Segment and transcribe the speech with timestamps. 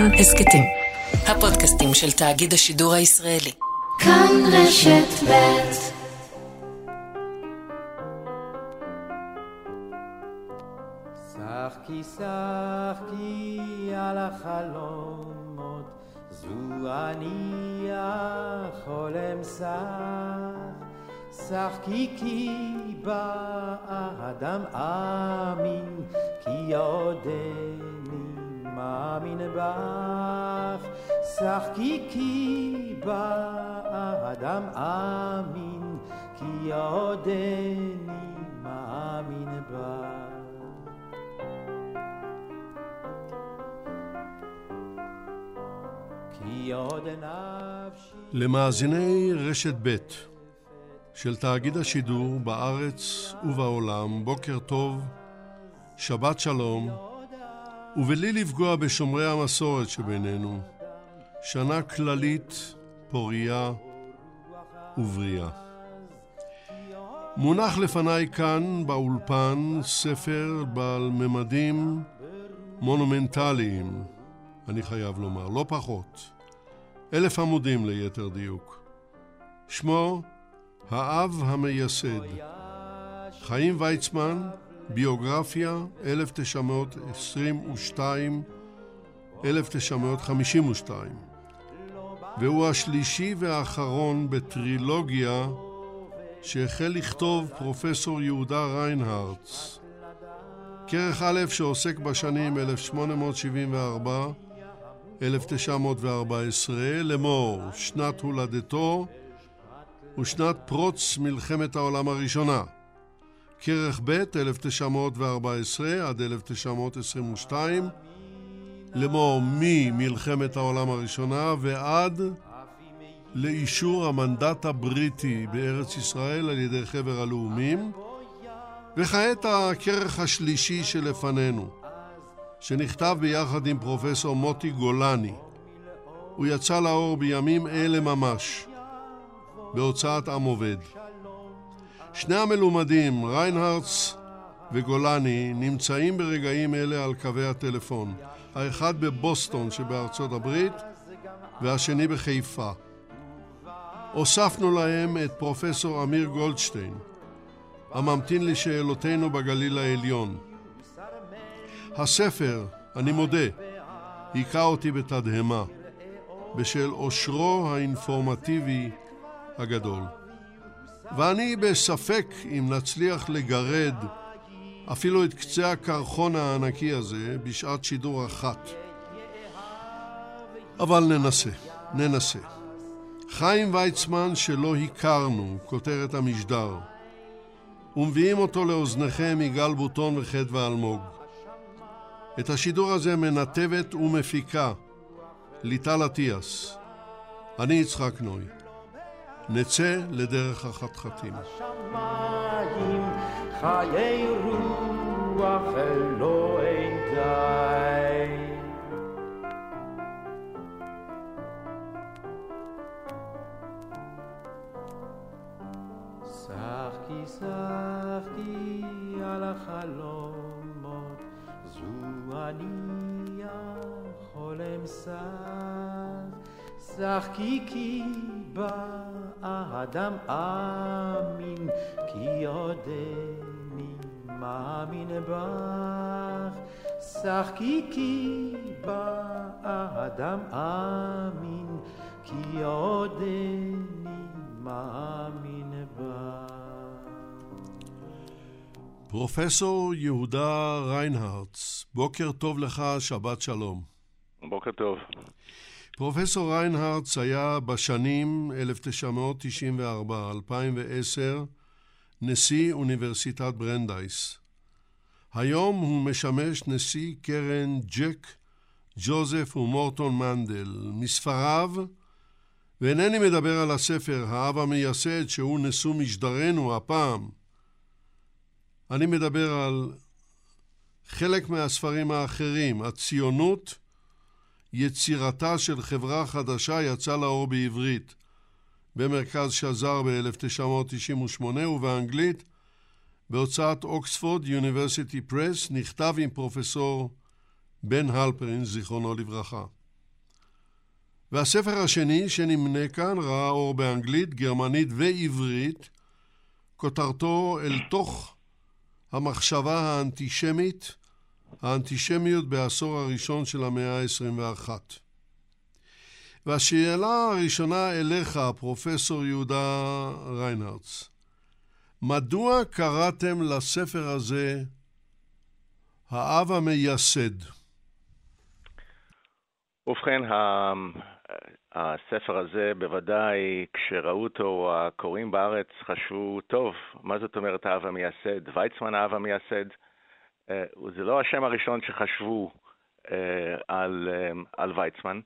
[0.00, 0.64] כאן הסכתים.
[1.26, 3.52] הפודקאסטים של תאגיד השידור הישראלי.
[3.98, 5.60] כאן רשת ב'
[11.32, 13.60] שחקי שחקי
[13.96, 15.90] על החלומות,
[16.30, 16.48] זו
[16.86, 20.80] אני החולם שח.
[21.48, 22.50] שחקי כי
[23.04, 26.04] באדם אמין,
[26.44, 27.89] כי עודני
[28.80, 30.86] מאמין בך.
[31.38, 35.98] שחקי כי באדם אמין,
[36.38, 37.94] כי עודני
[38.62, 40.30] מאמין בך.
[48.32, 49.96] למאזיני רשת ב'
[51.14, 55.00] של תאגיד השידור בארץ ובעולם, בוקר טוב,
[55.96, 57.09] שבת שלום,
[57.96, 60.60] ובלי לפגוע בשומרי המסורת שבינינו,
[61.42, 62.74] שנה כללית,
[63.10, 63.72] פורייה
[64.98, 65.48] ובריאה.
[67.36, 72.02] מונח לפניי כאן באולפן ספר בעל ממדים
[72.80, 74.04] מונומנטליים,
[74.68, 76.30] אני חייב לומר, לא פחות.
[77.14, 78.80] אלף עמודים ליתר דיוק.
[79.68, 80.22] שמו
[80.90, 82.20] האב המייסד.
[83.40, 84.48] חיים ויצמן,
[84.94, 85.84] ביוגרפיה
[89.42, 90.90] 1922-1952,
[92.40, 95.48] והוא השלישי והאחרון בטרילוגיה
[96.42, 99.78] שהחל לכתוב פרופסור יהודה ריינהרץ.
[100.86, 104.28] כרך א' שעוסק בשנים 1874
[105.22, 109.06] 1914, לאמור, שנת הולדתו
[110.18, 112.62] ושנת פרוץ מלחמת העולם הראשונה.
[113.60, 117.88] כרך ב' 1914 עד 1922,
[118.94, 122.20] לאמור ממלחמת העולם הראשונה ועד
[123.34, 127.92] לאישור המנדט הבריטי בארץ ישראל על ידי חבר הלאומים,
[128.96, 131.70] וכעת הכרך השלישי שלפנינו,
[132.60, 135.34] שנכתב ביחד עם פרופסור מוטי גולני.
[136.36, 138.66] הוא יצא לאור בימים אלה ממש.
[139.74, 140.76] בהוצאת עם עובד.
[142.12, 144.16] שני המלומדים, ריינהרץ
[144.72, 148.14] וגולני, נמצאים ברגעים אלה על קווי הטלפון.
[148.54, 150.72] האחד בבוסטון שבארצות הברית
[151.60, 152.70] והשני בחיפה.
[154.12, 156.94] הוספנו להם את פרופסור אמיר גולדשטיין,
[157.92, 160.38] הממתין לשאלותינו בגליל העליון.
[161.96, 162.66] הספר,
[162.96, 163.46] אני מודה,
[164.34, 165.64] היכה אותי בתדהמה,
[166.54, 168.90] בשל עושרו האינפורמטיבי
[169.58, 170.02] הגדול.
[171.16, 173.94] ואני בספק אם נצליח לגרד
[174.92, 178.68] אפילו את קצה הקרחון הענקי הזה בשעת שידור אחת.
[180.80, 181.50] אבל ננסה,
[181.94, 182.38] ננסה.
[183.30, 186.76] חיים ויצמן שלא הכרנו, כותרת המשדר,
[187.96, 191.00] ומביאים אותו לאוזניכם יגאל בוטון וחדווה אלמוג.
[192.38, 194.72] את השידור הזה מנתבת ומפיקה
[195.62, 196.76] ליטל אטיאס.
[197.58, 198.59] אני יצחק נוי.
[199.52, 201.34] נצא לדרך החתחתים.
[203.60, 208.36] חיי רוח אלוהי די.
[216.22, 218.82] שחקי שחקי
[219.24, 221.20] על החלומות,
[221.64, 225.70] זו אני החולם שח.
[226.96, 228.02] שחקי כי
[229.40, 231.68] באדם אמין,
[232.12, 233.94] כי עודני
[234.26, 236.58] מאמין בך.
[237.00, 241.78] שחקי כי באדם אמין,
[242.24, 243.74] כי עודני
[244.62, 246.52] מאמין בך.
[249.08, 253.82] פרופסור יהודה ריינהרץ, בוקר טוב לך, שבת שלום.
[254.42, 254.98] בוקר טוב.
[256.00, 258.52] פרופסור ריינהרץ היה בשנים
[260.50, 260.54] 1994-2010
[262.22, 264.38] נשיא אוניברסיטת ברנדייס.
[265.34, 268.26] היום הוא משמש נשיא קרן ג'ק,
[268.98, 270.90] ג'וזף ומורטון מנדל.
[270.94, 271.70] מספריו,
[272.80, 277.28] ואינני מדבר על הספר האב המייסד שהוא נשוא משדרנו הפעם.
[278.90, 279.92] אני מדבר על
[281.08, 283.78] חלק מהספרים האחרים, הציונות,
[284.72, 288.14] יצירתה של חברה חדשה יצא לאור בעברית
[288.96, 292.44] במרכז שזר ב-1998 ובאנגלית
[293.30, 297.10] בהוצאת אוקספורד יוניברסיטי פרס נכתב עם פרופסור
[297.82, 299.64] בן הלפרין, זיכרונו לברכה.
[301.32, 305.88] והספר השני שנמנה כאן ראה אור באנגלית, גרמנית ועברית,
[306.76, 308.34] כותרתו אל תוך
[309.12, 310.94] המחשבה האנטישמית,
[311.62, 314.68] האנטישמיות בעשור הראשון של המאה ה-21.
[316.46, 319.64] והשאלה הראשונה אליך, פרופסור יהודה
[320.40, 321.10] ריינרץ,
[322.02, 324.62] מדוע קראתם לספר הזה
[326.10, 327.60] האב המייסד?
[329.86, 330.22] ובכן,
[331.72, 338.56] הספר הזה, בוודאי כשראו אותו הקוראים בארץ חשבו, טוב, מה זאת אומרת האב המייסד?
[338.56, 339.68] ויצמן האב המייסד?
[340.50, 340.64] אה,
[340.94, 342.50] זה לא השם הראשון שחשבו
[343.10, 345.20] אה, על, אה, על ויצמן,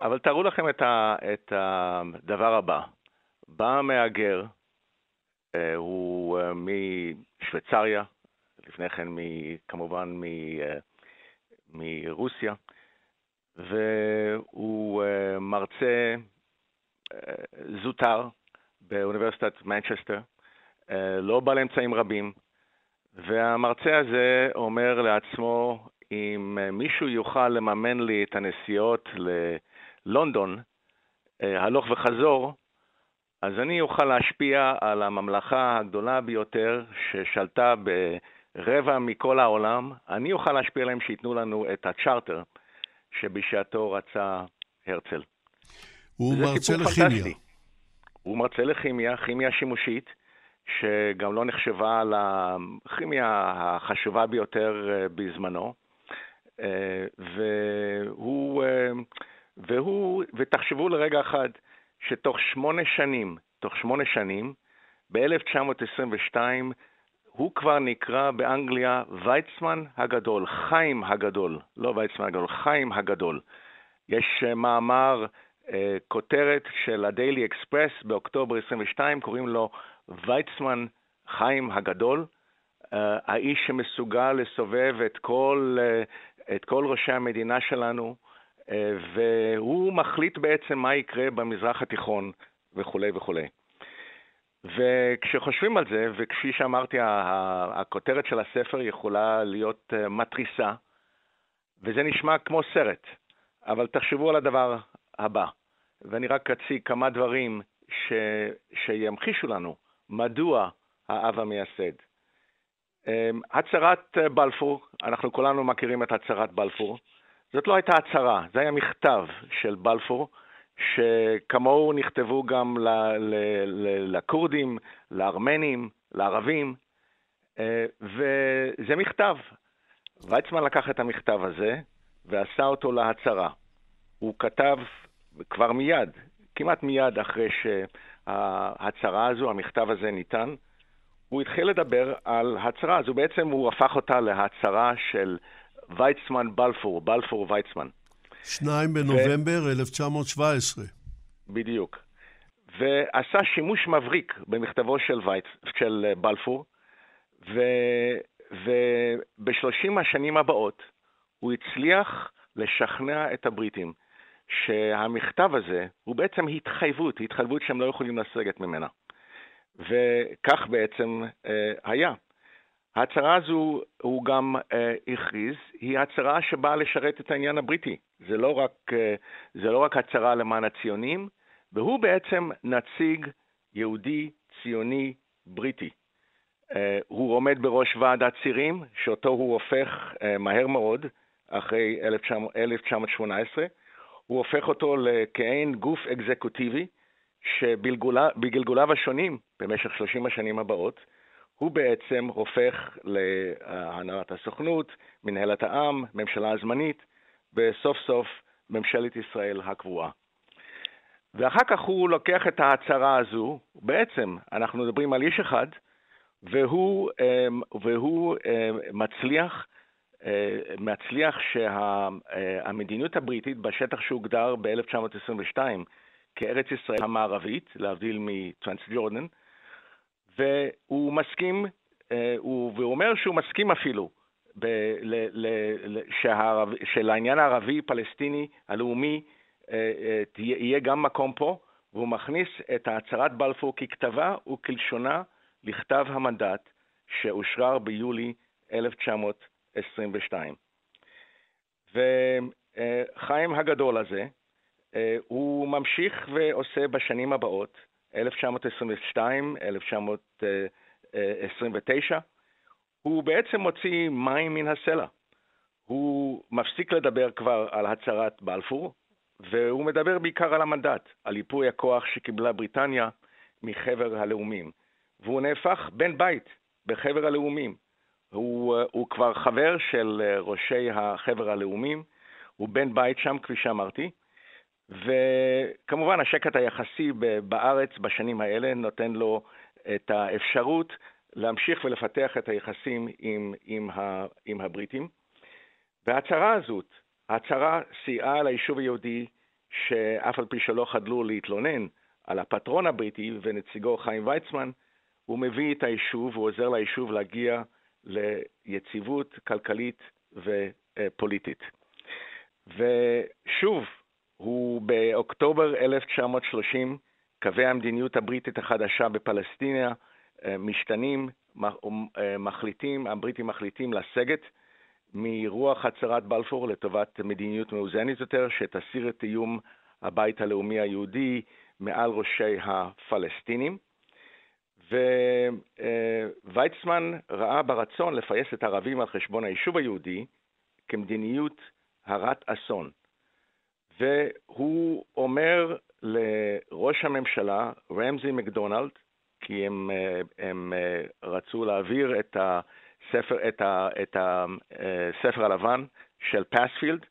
[0.00, 2.80] אבל תארו לכם את, ה, את הדבר הבא.
[3.48, 4.44] בא מהגר,
[5.76, 8.04] הוא משוויצריה,
[8.66, 9.18] לפני כן מ,
[9.68, 10.24] כמובן מ,
[11.68, 12.54] מרוסיה,
[13.56, 15.04] והוא
[15.40, 16.14] מרצה
[17.82, 18.28] זוטר
[18.80, 20.20] באוניברסיטת מנצ'סטר,
[21.20, 22.32] לא בעל אמצעים רבים,
[23.16, 29.08] והמרצה הזה אומר לעצמו, אם מישהו יוכל לממן לי את הנסיעות
[30.06, 30.58] ללונדון,
[31.42, 32.54] אה, הלוך וחזור,
[33.42, 37.74] אז אני אוכל להשפיע על הממלכה הגדולה ביותר ששלטה
[38.56, 42.42] ברבע מכל העולם, אני אוכל להשפיע עליהם שייתנו לנו את הצ'רטר
[43.20, 44.44] שבשעתו רצה
[44.86, 45.22] הרצל.
[46.16, 47.10] הוא מרצה לכימיה.
[47.10, 47.34] פנטסטי.
[48.22, 50.10] הוא מרצה לכימיה, כימיה שימושית.
[50.66, 55.74] שגם לא נחשבה לכימיה החשובה ביותר אה, בזמנו.
[56.60, 58.90] אה, והוא, אה,
[59.56, 61.48] והוא, ותחשבו לרגע אחד,
[62.00, 64.54] שתוך שמונה שנים, תוך שמונה שנים,
[65.10, 66.36] ב-1922,
[67.32, 73.40] הוא כבר נקרא באנגליה ויצמן הגדול, חיים הגדול, לא ויצמן הגדול, חיים הגדול.
[74.08, 75.26] יש מאמר,
[76.08, 79.70] כותרת של הדיילי אקספרס באוקטובר 22, קוראים לו
[80.08, 80.86] ויצמן
[81.28, 82.26] חיים הגדול,
[82.84, 82.88] uh,
[83.26, 88.16] האיש שמסוגל לסובב את כל, uh, את כל ראשי המדינה שלנו,
[89.14, 92.32] והוא מחליט בעצם מה יקרה במזרח התיכון
[92.74, 93.48] וכולי וכולי.
[94.64, 100.72] וכשחושבים על זה, וכפי שאמרתי, הכותרת של הספר יכולה להיות מתריסה,
[101.82, 103.06] וזה נשמע כמו סרט,
[103.66, 104.76] אבל תחשבו על הדבר
[105.18, 105.46] הבא,
[106.02, 108.12] ואני רק אציג כמה דברים ש...
[108.74, 109.76] שימחישו לנו
[110.10, 110.70] מדוע
[111.08, 111.96] האב המייסד.
[113.06, 116.98] אמ, הצהרת בלפור, אנחנו כולנו מכירים את הצהרת בלפור.
[117.52, 119.26] זאת לא הייתה הצהרה, זה היה מכתב
[119.60, 120.28] של בלפור,
[120.94, 122.76] שכמוהו נכתבו גם
[124.06, 124.78] לכורדים,
[125.10, 126.74] לארמנים, לערבים,
[127.58, 129.36] אה, וזה מכתב.
[130.24, 131.80] ויצמן לקח את המכתב הזה
[132.24, 133.50] ועשה אותו להצהרה.
[134.18, 134.76] הוא כתב
[135.50, 136.10] כבר מיד,
[136.54, 137.66] כמעט מיד אחרי ש...
[138.26, 140.54] ההצהרה הזו, המכתב הזה ניתן,
[141.28, 145.38] הוא התחיל לדבר על הצהרה הזו, בעצם הוא הפך אותה להצהרה של
[145.98, 147.88] ויצמן בלפור, בלפור ויצמן.
[148.42, 149.70] 2 בנובמבר ו...
[149.70, 150.84] 1917.
[151.48, 151.98] בדיוק.
[152.78, 155.44] ועשה שימוש מבריק במכתבו של, וייצ...
[155.78, 156.64] של בלפור,
[157.54, 157.60] ו...
[158.64, 160.82] ובשלושים השנים הבאות
[161.38, 163.92] הוא הצליח לשכנע את הבריטים
[164.48, 168.86] שהמכתב הזה הוא בעצם התחייבות, התחייבות שהם לא יכולים לסגת ממנה.
[169.78, 172.12] וכך בעצם אה, היה.
[172.96, 177.96] ההצהרה הזו, הוא גם אה, הכריז, היא הצהרה שבאה לשרת את העניין הבריטי.
[178.28, 179.14] זה לא רק, אה,
[179.54, 181.28] זה לא רק הצהרה למען הציונים,
[181.72, 183.26] והוא בעצם נציג
[183.74, 184.30] יהודי,
[184.62, 185.14] ציוני,
[185.46, 185.90] בריטי.
[186.74, 191.06] אה, הוא עומד בראש ועד הצירים, שאותו הוא הופך אה, מהר מאוד,
[191.48, 193.66] אחרי 1918,
[194.26, 196.86] הוא הופך אותו לכעין גוף אקזקוטיבי,
[197.58, 201.00] שבגלגוליו השונים, במשך 30 השנים הבאות,
[201.58, 204.92] הוא בעצם הופך להנהלת הסוכנות,
[205.24, 207.04] מנהלת העם, ממשלה הזמנית,
[207.54, 208.26] וסוף סוף
[208.70, 210.10] ממשלת ישראל הקבועה.
[211.34, 215.66] ואחר כך הוא לוקח את ההצהרה הזו, בעצם אנחנו מדברים על איש אחד,
[216.42, 219.75] והוא, אמ, והוא אמ, מצליח אה,
[220.78, 225.58] מצליח שהמדיניות הבריטית בשטח שהוגדר ב-1922
[226.36, 229.26] כארץ ישראל המערבית, להבדיל מטרנסג'ורדן,
[230.38, 231.66] והוא מסכים,
[232.12, 234.10] אה, והוא אומר שהוא מסכים אפילו
[234.56, 239.22] ב- ל- ל- שהערב, שלעניין הערבי-פלסטיני הלאומי
[239.72, 241.58] אה, יהיה גם מקום פה,
[241.92, 245.22] והוא מכניס את הצהרת בלפור ככתבה וכלשונה
[245.64, 246.68] לכתב המנדט
[247.20, 248.32] שאושרר ביולי
[248.72, 249.55] 1900.
[249.76, 250.54] 22.
[251.94, 254.26] וחיים הגדול הזה
[254.94, 257.78] אה, הוא ממשיך ועושה בשנים הבאות,
[258.14, 262.18] 1922, 1929,
[263.02, 265.06] הוא בעצם מוציא מים מן הסלע.
[265.84, 268.94] הוא מפסיק לדבר כבר על הצהרת בלפור,
[269.40, 273.08] והוא מדבר בעיקר על המנדט, על ייפוי הכוח שקיבלה בריטניה
[273.62, 274.70] מחבר הלאומים.
[275.20, 276.48] והוא נהפך בן בית
[276.86, 277.76] בחבר הלאומים.
[278.30, 282.02] הוא, הוא כבר חבר של ראשי החבר הלאומים,
[282.56, 284.10] הוא בן בית שם, כפי שאמרתי,
[284.88, 289.42] וכמובן השקט היחסי בארץ בשנים האלה נותן לו
[289.94, 290.92] את האפשרות
[291.36, 295.08] להמשיך ולפתח את היחסים עם, עם, ה, עם הבריטים.
[296.06, 296.86] וההצהרה הזאת,
[297.28, 299.26] ההצהרה סייעה ליישוב היהודי,
[299.70, 301.86] שאף על פי שלא חדלו להתלונן
[302.26, 304.70] על הפטרון הבריטי ונציגו חיים ויצמן,
[305.24, 307.62] הוא מביא את היישוב, הוא עוזר ליישוב להגיע
[308.06, 309.98] ליציבות כלכלית
[310.32, 311.62] ופוליטית.
[312.66, 313.84] ושוב,
[314.36, 316.98] הוא באוקטובר 1930,
[317.42, 319.92] קווי המדיניות הבריטית החדשה בפלסטינה
[320.44, 321.28] אה, משתנים,
[321.64, 324.40] אה, מחליטים, הבריטים מחליטים לסגת
[325.14, 329.58] מרוח הצהרת בלפור לטובת מדיניות מאוזנת יותר, שתסיר את איום
[330.02, 331.42] הבית הלאומי היהודי
[331.80, 333.78] מעל ראשי הפלסטינים.
[336.44, 340.26] וויצמן ראה ברצון לפייס את הערבים על חשבון היישוב היהודי
[340.88, 341.60] כמדיניות
[342.06, 342.90] הרת אסון.
[344.00, 348.90] והוא אומר לראש הממשלה, רמזי מקדונלד,
[349.40, 349.90] כי הם,
[350.38, 350.72] הם
[351.22, 355.84] רצו להעביר את הספר, את ה, את הספר הלבן
[356.30, 357.06] של פספילד,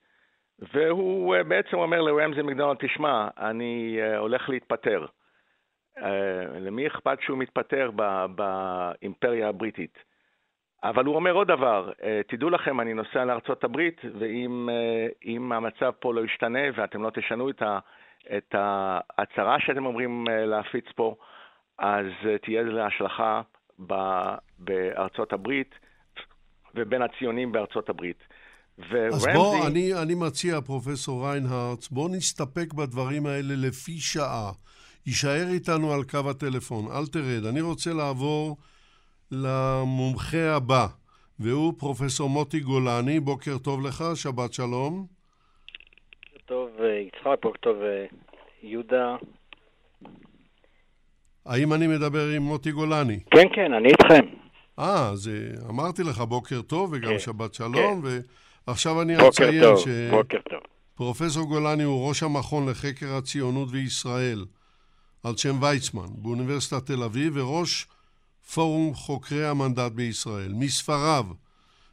[0.59, 5.05] והוא בעצם אומר לרמזי מקדונלד, תשמע, אני הולך להתפטר.
[6.59, 7.91] למי אכפת שהוא מתפטר
[8.35, 9.97] באימפריה הבריטית?
[10.83, 14.69] אבל הוא אומר עוד דבר, אה, תדעו לכם, אני נוסע לארצות הברית, ואם
[15.51, 17.79] אה, המצב פה לא ישתנה ואתם לא תשנו את, ה,
[18.37, 21.15] את ההצהרה שאתם אומרים אה, להפיץ פה,
[21.79, 22.05] אז
[22.41, 23.41] תהיה לזה השלכה
[24.59, 25.75] בארצות הברית
[26.75, 28.23] ובין הציונים בארצות הברית.
[28.89, 29.29] ורמזי...
[29.29, 34.51] אז בוא, אני, אני מציע, פרופסור ריינהרץ, בוא נסתפק בדברים האלה לפי שעה.
[35.07, 37.45] יישאר איתנו על קו הטלפון, אל תרד.
[37.45, 38.57] אני רוצה לעבור
[39.31, 40.87] למומחה הבא,
[41.39, 43.19] והוא פרופסור מוטי גולני.
[43.19, 45.05] בוקר טוב לך, שבת שלום.
[46.45, 48.05] טוב, אה, יצחק, בוקר טוב, אה,
[48.63, 49.15] יהודה.
[51.45, 53.19] האם אני מדבר עם מוטי גולני?
[53.31, 54.25] כן, כן, אני איתכם.
[54.79, 58.19] אה, אז אה, אמרתי לך בוקר טוב וגם כן, שבת שלום, כן.
[58.67, 59.87] ועכשיו אני אציין ש...
[60.11, 60.59] בוקר טוב.
[60.95, 64.45] פרופסור גולני הוא ראש המכון לחקר הציונות וישראל
[65.25, 67.87] על שם ויצמן באוניברסיטת תל אביב וראש
[68.53, 70.53] פורום חוקרי המנדט בישראל.
[70.53, 71.25] מספריו,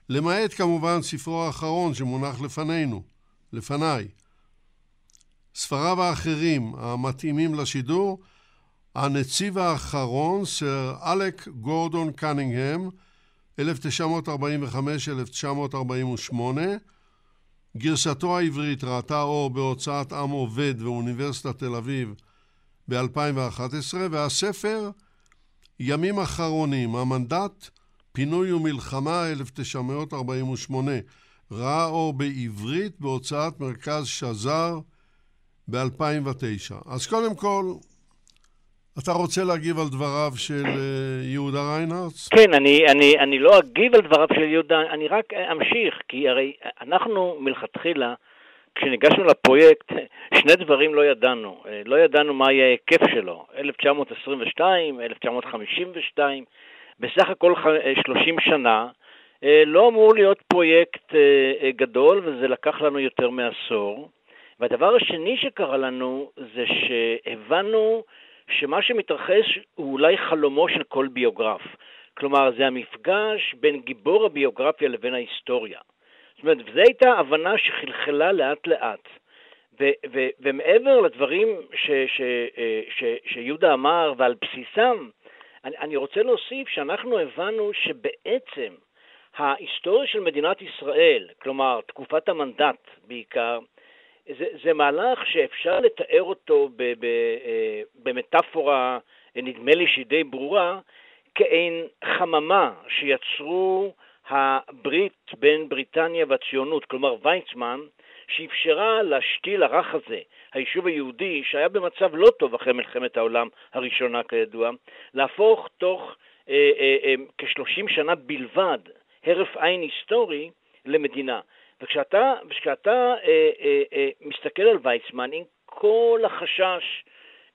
[0.09, 3.03] למעט כמובן ספרו האחרון שמונח לפנינו,
[3.53, 4.09] לפניי.
[5.55, 8.21] ספריו האחרים המתאימים לשידור,
[8.95, 12.91] הנציב האחרון, סר אלק גורדון קנינגהם,
[13.61, 13.63] 1945-1948,
[17.77, 22.15] גרסתו העברית ראתה אור בהוצאת עם עובד ואוניברסיטת תל אביב
[22.89, 24.91] ב-2011, והספר
[25.81, 27.69] ימים אחרונים, המנדט,
[28.13, 30.93] פינוי ומלחמה 1948,
[31.53, 34.79] ראה אור בעברית בהוצאת מרכז שזר
[35.69, 36.93] ב-2009.
[36.95, 37.65] אז קודם כל,
[38.99, 42.29] אתה רוצה להגיב על דבריו של אה, יהודה ריינרץ?
[42.29, 46.53] כן, אני, אני, אני לא אגיב על דבריו של יהודה, אני רק אמשיך, כי הרי
[46.81, 48.15] אנחנו מלכתחילה
[48.75, 49.93] כשניגשנו לפרויקט,
[50.35, 51.63] שני דברים לא ידענו.
[51.67, 56.45] אה, לא ידענו מה יהיה ההיקף שלו, 1922, 1952,
[57.01, 57.55] בסך הכל
[58.07, 58.89] 30 אה, שנה.
[59.45, 61.15] אה, לא אמור להיות פרויקט
[61.77, 64.09] גדול, וזה לקח לנו יותר מעשור.
[64.61, 68.03] והדבר השני שקרה לנו זה שהבנו
[68.49, 71.63] שמה שמתרחש הוא אולי חלומו של כל ביוגרף.
[72.15, 75.81] כלומר, זה המפגש בין גיבור הביוגרפיה לבין ההיסטוריה.
[76.43, 79.09] זאת אומרת, וזו הייתה הבנה שחלחלה לאט לאט.
[79.81, 82.21] ו- ו- ומעבר לדברים ש- ש-
[82.59, 85.09] אה, ש- שיהודה אמר ועל בסיסם,
[85.65, 88.75] אני, אני רוצה להוסיף שאנחנו הבנו שבעצם
[89.37, 93.59] ההיסטוריה של מדינת ישראל, כלומר תקופת המנדט בעיקר,
[94.39, 97.05] זה, זה מהלך שאפשר לתאר אותו ב, ב,
[97.45, 98.99] אה, במטאפורה,
[99.37, 100.79] נדמה לי שהיא די ברורה,
[101.35, 103.93] כעין חממה שיצרו
[104.29, 107.81] הברית בין בריטניה והציונות, כלומר ויצמן,
[108.29, 110.21] שאפשרה לשתיל הרך הזה,
[110.53, 114.71] היישוב היהודי, שהיה במצב לא טוב אחרי מלחמת העולם הראשונה כידוע,
[115.15, 116.17] להפוך תוך
[116.49, 118.79] אה, אה, אה, כ-30 שנה בלבד,
[119.25, 120.51] הרף עין היסטורי,
[120.87, 121.41] למדינה.
[121.83, 127.05] וכשאתה, וכשאתה אה, אה, אה, מסתכל על ויצמן, עם כל החשש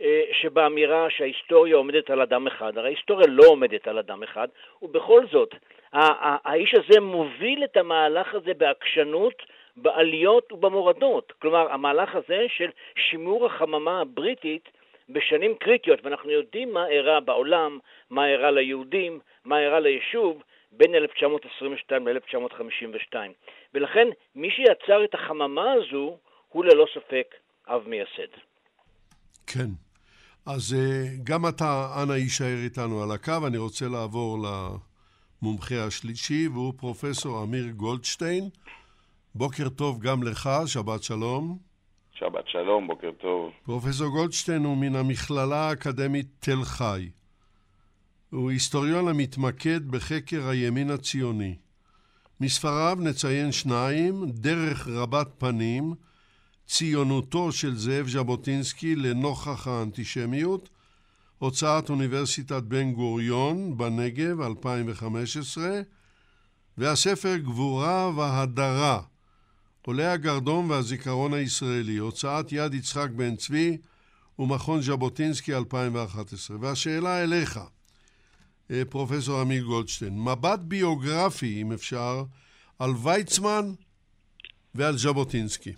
[0.02, 2.78] אה, שבאמירה שההיסטוריה עומדת על אדם אחד.
[2.78, 4.48] הרי ההיסטוריה לא עומדת על אדם אחד,
[4.82, 5.56] ובכל זאת,
[5.94, 9.34] האיש הזה מוביל את המהלך הזה בעקשנות,
[9.78, 11.34] בעליות ובמורדות.
[11.42, 12.70] כלומר, המהלך הזה של
[13.10, 14.70] שימור החממה הבריטית
[15.10, 17.80] בשנים קריטיות, ואנחנו יודעים מה אירע בעולם,
[18.10, 23.16] מה אירע ליהודים, מה אירע ליישוב, בין 1922 ל-1952.
[23.74, 26.18] ולכן, מי שיצר את החממה הזו
[26.50, 27.36] הוא ללא ספק
[27.68, 28.32] אב מייסד.
[29.48, 29.70] כן.
[30.46, 33.48] אז אה, גם אתה, אנא, יישאר איתנו על הקו.
[33.48, 34.38] אני רוצה לעבור
[35.42, 38.50] למומחה השלישי, והוא פרופסור אמיר גולדשטיין.
[39.36, 41.58] בוקר טוב גם לך, שבת שלום.
[42.14, 43.52] שבת שלום, בוקר טוב.
[43.64, 47.10] פרופסור גולדשטיין הוא מן המכללה האקדמית תל חי.
[48.30, 51.56] הוא היסטוריון המתמקד בחקר הימין הציוני.
[52.42, 55.94] מספריו נציין שניים, דרך רבת פנים,
[56.66, 60.70] ציונותו של זאב ז'בוטינסקי לנוכח האנטישמיות,
[61.40, 65.82] הוצאת אוניברסיטת בן גוריון בנגב 2015,
[66.78, 69.02] והספר גבורה והדרה,
[69.86, 73.78] עולי הגרדום והזיכרון הישראלי, הוצאת יד יצחק בן צבי
[74.40, 76.58] ומכון ז'בוטינסקי 2011.
[76.60, 77.60] והשאלה אליך,
[78.72, 82.24] אה, פרופסור עמיר גולדשטיין, מבט ביוגרפי, אם אפשר,
[82.80, 83.74] על ויצמן
[84.76, 85.74] ועל ז'בוטינסקי.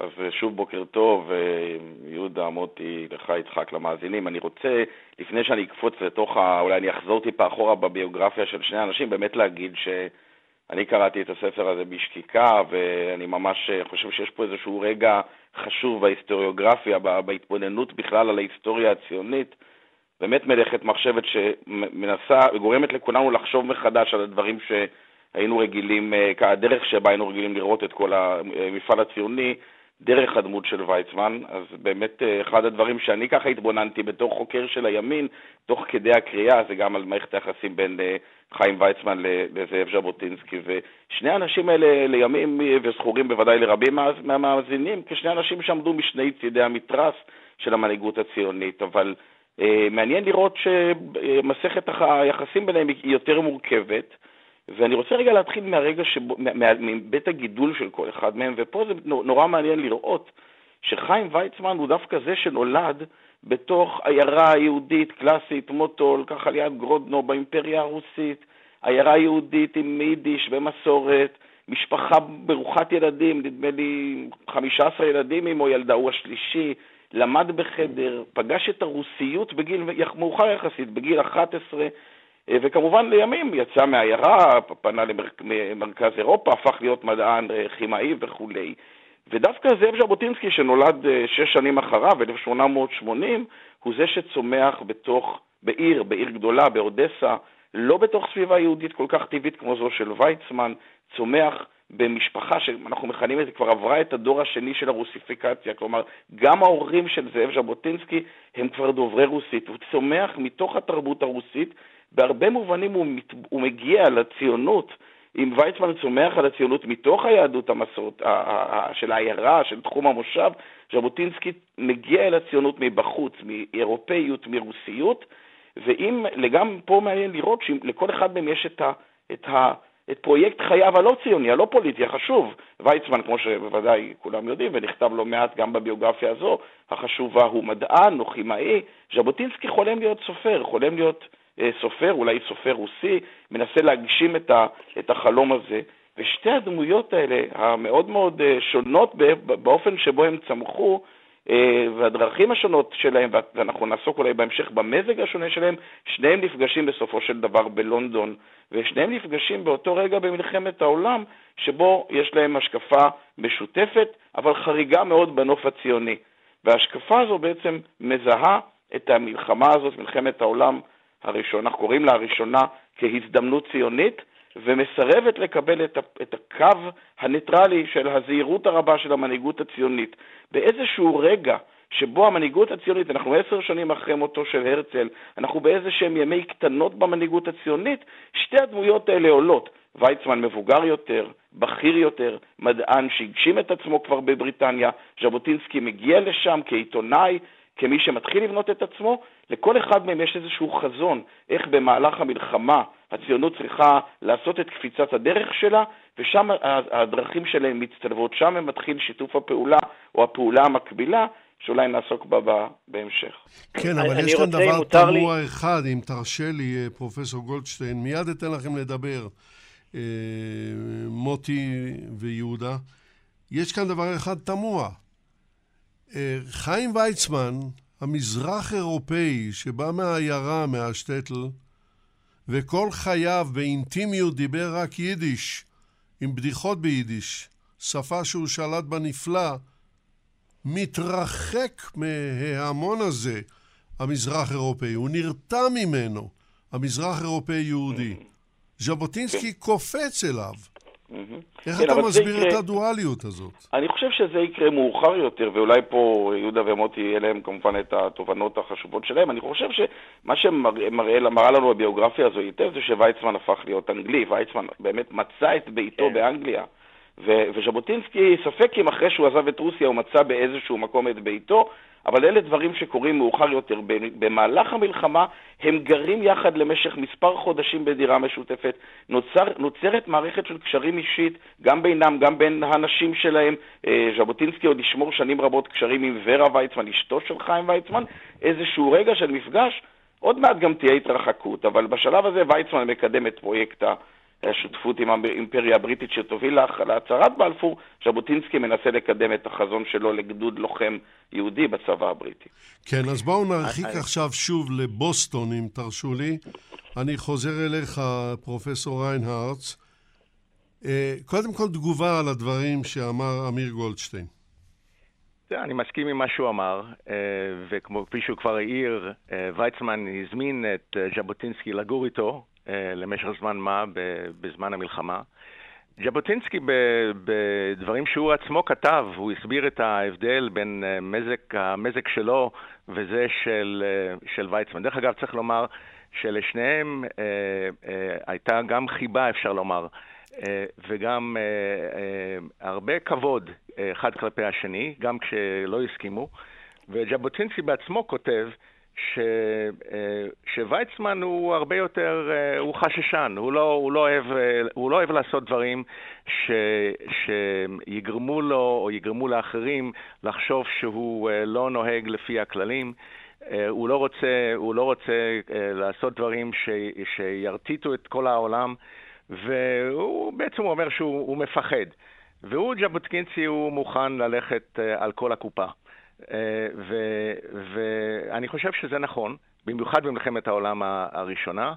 [0.00, 4.28] אז אה, שוב בוקר טוב, אה, יהודה, מוטי, לך, יצחק, למאזינים.
[4.28, 4.84] אני רוצה,
[5.18, 6.36] לפני שאני אקפוץ לתוך.
[6.36, 11.68] אולי אני אחזור טיפה אחורה בביוגרפיה של שני אנשים, באמת להגיד שאני קראתי את הספר
[11.68, 15.20] הזה בשקיקה, ואני ממש חושב שיש פה איזשהו רגע
[15.56, 19.54] חשוב בהיסטוריוגרפיה, בהתבוננות בכלל על ההיסטוריה הציונית.
[20.20, 27.10] באמת מלאכת מחשבת שמנסה, וגורמת לכולנו לחשוב מחדש על הדברים שהיינו רגילים, אה, הדרך שבה
[27.10, 29.54] היינו רגילים לראות את כל המפעל הציוני,
[30.00, 34.86] דרך הדמות של ויצמן, אז באמת אה, אחד הדברים שאני ככה התבוננתי בתור חוקר של
[34.86, 35.28] הימין,
[35.66, 38.16] תוך כדי הקריאה, זה גם על מערכת היחסים בין אה,
[38.54, 39.18] חיים ויצמן
[39.54, 46.62] לזאב ז'בוטינסקי, ושני האנשים האלה לימים וזכורים בוודאי לרבים מהמאזינים, כשני אנשים שעמדו משני צידי
[46.62, 47.14] המתרס
[47.58, 49.14] של המנהיגות הציונית, אבל
[49.60, 54.14] אה, מעניין לראות שמסכת היחסים ביניהם היא יותר מורכבת,
[54.68, 56.36] ואני רוצה רגע להתחיל מהרגע שבו,
[56.80, 60.30] מבית הגידול של כל אחד מהם, ופה זה נורא מעניין לראות
[60.82, 63.02] שחיים ויצמן הוא דווקא זה שנולד
[63.44, 68.46] בתוך עיירה יהודית קלאסית, מוטול, ככה ליד גרודנו באימפריה הרוסית,
[68.82, 76.10] עיירה יהודית עם יידיש ומסורת, משפחה ברוכת ילדים, נדמה לי 15 ילדים עמו ילדה, הוא
[76.10, 76.74] השלישי,
[77.12, 79.82] למד בחדר, פגש את הרוסיות בגיל
[80.14, 81.88] מאוחר יחסית, בגיל 11, אה,
[82.50, 85.04] וכמובן לימים יצא מהעיירה, פנה
[85.40, 88.74] למרכז אירופה, הפך להיות מדען אה, כימאי וכולי.
[89.30, 93.44] ודווקא זאב ז'בוטינסקי, שנולד אה, שש שנים אחריו, 1880,
[93.82, 97.36] הוא זה שצומח בתוך, בעיר, בעיר גדולה, באודסה,
[97.74, 100.72] לא בתוך סביבה יהודית כל כך טבעית כמו זו של ויצמן,
[101.16, 106.02] צומח במשפחה שאנחנו מכנים את זה, כבר עברה את הדור השני של הרוסיפיקציה, כלומר,
[106.34, 111.74] גם ההורים של זאב ז'בוטינסקי הם כבר דוברי רוסית, הוא צומח מתוך התרבות הרוסית,
[112.12, 114.92] בהרבה מובנים הוא, מת, הוא מגיע לציונות,
[115.38, 118.22] אם ויצמן צומח על הציונות מתוך היהדות המסורת,
[118.92, 120.50] של העיירה, של תחום המושב,
[120.92, 125.24] ז'בוטינסקי מגיע אל הציונות מבחוץ, מאירופאיות, מרוסיות,
[125.76, 128.92] ואם, גם פה מעניין לראות שלכל אחד מהם יש את ה...
[129.32, 129.72] את ה
[130.10, 132.54] את פרויקט חייו הלא ציוני, הלא פוליטי, החשוב.
[132.80, 136.58] ויצמן, כמו שבוודאי כולם יודעים, ונכתב לא מעט גם בביוגרפיה הזו,
[136.90, 138.82] החשובה הוא מדען, הוא כימאי.
[139.14, 141.24] ז'בוטינסקי חולם להיות סופר, חולם להיות
[141.80, 144.66] סופר, אולי סופר רוסי, מנסה להגשים את, ה,
[144.98, 145.80] את החלום הזה.
[146.18, 149.14] ושתי הדמויות האלה, המאוד מאוד אה, שונות
[149.46, 151.02] באופן שבו הם צמחו,
[151.50, 157.40] אה, והדרכים השונות שלהם, ואנחנו נעסוק אולי בהמשך במזג השונה שלהם, שניהם נפגשים בסופו של
[157.40, 158.34] דבר בלונדון,
[158.72, 161.24] ושניהם נפגשים באותו רגע במלחמת העולם,
[161.56, 163.04] שבו יש להם השקפה
[163.38, 166.16] משותפת, אבל חריגה מאוד בנוף הציוני.
[166.64, 168.60] וההשקפה הזו בעצם מזהה
[168.96, 170.80] את המלחמה הזאת, מלחמת העולם
[171.24, 172.60] הראשונה, קוראים לה הראשונה
[172.98, 174.22] כהזדמנות ציונית,
[174.56, 176.78] ומסרבת לקבל את, את הקו
[177.20, 180.16] הניטרלי של הזהירות הרבה של המנהיגות הציונית.
[180.52, 181.56] באיזשהו רגע
[181.90, 186.94] שבו המנהיגות הציונית, אנחנו עשר שנים אחרי מותו של הרצל, אנחנו באיזה שהם ימי קטנות
[186.94, 189.70] במנהיגות הציונית, שתי הדמויות האלה עולות.
[189.98, 194.90] ויצמן מבוגר יותר, בכיר יותר, מדען שהגשים את עצמו כבר בבריטניה,
[195.22, 197.38] ז'בוטינסקי מגיע לשם כעיתונאי,
[197.76, 203.52] כמי שמתחיל לבנות את עצמו, לכל אחד מהם יש איזשהו חזון, איך במהלך המלחמה הציונות
[203.58, 205.84] צריכה לעשות את קפיצת הדרך שלה,
[206.18, 206.48] ושם
[206.92, 209.78] הדרכים שלהם מצטלבות, שם מתחיל שיתוף הפעולה
[210.14, 211.26] או הפעולה המקבילה,
[211.58, 213.34] שאולי נעסוק בה בהמשך.
[213.74, 215.44] כן, אבל יש כאן דבר תמוה לי...
[215.44, 219.26] אחד, אם תרשה לי, אה, פרופסור גולדשטיין, מיד אתן לכם לדבר,
[219.94, 220.00] אה,
[221.08, 221.68] מוטי
[222.18, 222.76] ויהודה.
[223.52, 225.05] יש כאן דבר אחד תמוה.
[226.14, 227.60] אה, חיים ויצמן,
[228.00, 231.48] המזרח אירופאי שבא מהעיירה, מהשטטל,
[232.48, 235.64] וכל חייו באינטימיות דיבר רק יידיש,
[236.20, 239.56] עם בדיחות ביידיש, שפה שהוא שלט בה נפלא,
[240.64, 243.40] מתרחק מההמון הזה,
[243.98, 246.30] המזרח אירופאי, הוא נרתע ממנו,
[246.72, 248.16] המזרח אירופאי יהודי.
[248.78, 250.54] ז'בוטינסקי קופץ אליו.
[251.66, 252.48] איך כן, אתה מסביר יקרה...
[252.48, 253.52] את הדואליות הזאת?
[253.74, 258.58] אני חושב שזה יקרה מאוחר יותר, ואולי פה יהודה ומוטי יהיה להם כמובן את התובנות
[258.58, 259.30] החשובות שלהם.
[259.30, 264.24] אני חושב שמה שמראה לנו הביוגרפיה הזו היטב זה שוויצמן הפך להיות אנגלי.
[264.30, 266.14] ויצמן באמת מצא את ביתו כן.
[266.14, 266.64] באנגליה.
[267.18, 271.68] וז'בוטינסקי, ספק אם אחרי שהוא עזב את רוסיה הוא מצא באיזשהו מקום את ביתו,
[272.06, 273.80] אבל אלה דברים שקורים מאוחר יותר.
[274.18, 275.26] במהלך המלחמה
[275.62, 278.78] הם גרים יחד למשך מספר חודשים בדירה משותפת.
[279.08, 283.54] נוצר, נוצרת מערכת של קשרים אישית, גם בינם, גם בין האנשים שלהם.
[283.86, 288.04] אה, ז'בוטינסקי עוד ישמור שנים רבות קשרים עם ורה ויצמן, אשתו של חיים ויצמן.
[288.42, 289.82] איזשהו רגע של מפגש,
[290.20, 293.94] עוד מעט גם תהיה התרחקות, אבל בשלב הזה ויצמן מקדם את פרויקט ה...
[294.42, 300.98] השותפות עם האימפריה הבריטית שתוביל להצהרת בלפור, ז'בוטינסקי מנסה לקדם את החזון שלו לגדוד לוחם
[301.32, 302.48] יהודי בצבא הבריטי.
[302.86, 303.98] כן, אז בואו נרחיק I...
[303.98, 306.38] עכשיו שוב לבוסטון, אם תרשו לי.
[306.96, 308.00] אני חוזר אליך,
[308.44, 309.76] פרופסור ריינהרץ.
[310.84, 314.26] אה, קודם כל תגובה על הדברים שאמר אמיר גולדשטיין.
[315.52, 317.14] אני מסכים עם מה שהוא אמר, אה,
[317.68, 322.55] וכפי שהוא כבר העיר, אה, ויצמן הזמין את ז'בוטינסקי לגור איתו אה,
[322.94, 323.84] למשך זמן מה
[324.40, 325.20] בזמן המלחמה.
[326.04, 326.58] ז'בוטינסקי
[327.24, 332.50] בדברים שהוא עצמו כתב, הוא הסביר את ההבדל בין אה, מזק, המזק שלו
[332.88, 334.82] וזה של, אה, של ויצמן.
[334.82, 335.66] דרך אגב, צריך לומר
[336.20, 337.24] שלשניהם אה,
[337.88, 339.86] אה, הייתה גם חיבה, אפשר לומר,
[340.46, 341.42] אה, וגם אה,
[341.98, 343.50] אה, הרבה כבוד
[343.92, 346.28] אחד כלפי השני, גם כשלא הסכימו.
[346.88, 348.48] וז'בוטינסקי בעצמו כותב
[348.96, 349.18] ש,
[349.92, 354.90] אה, שוויצמן הוא הרבה יותר, אה, הוא חששן, הוא לא, הוא לא, אוהב, אה, הוא
[354.90, 355.84] לא אוהב לעשות דברים
[356.26, 356.50] ש,
[357.10, 362.92] שיגרמו לו או יגרמו לאחרים לחשוב שהוא לא נוהג לפי הכללים.
[363.68, 365.40] הוא לא רוצה, הוא לא רוצה
[365.74, 366.68] לעשות דברים ש,
[367.16, 368.74] שירטיטו את כל העולם,
[369.30, 371.86] והוא בעצם אומר שהוא מפחד.
[372.42, 375.66] והוא, ז'בוטקינסי, הוא מוכן ללכת על כל הקופה.
[376.30, 376.68] אה,
[377.74, 381.74] ואני חושב שזה נכון, במיוחד במלחמת העולם הראשונה,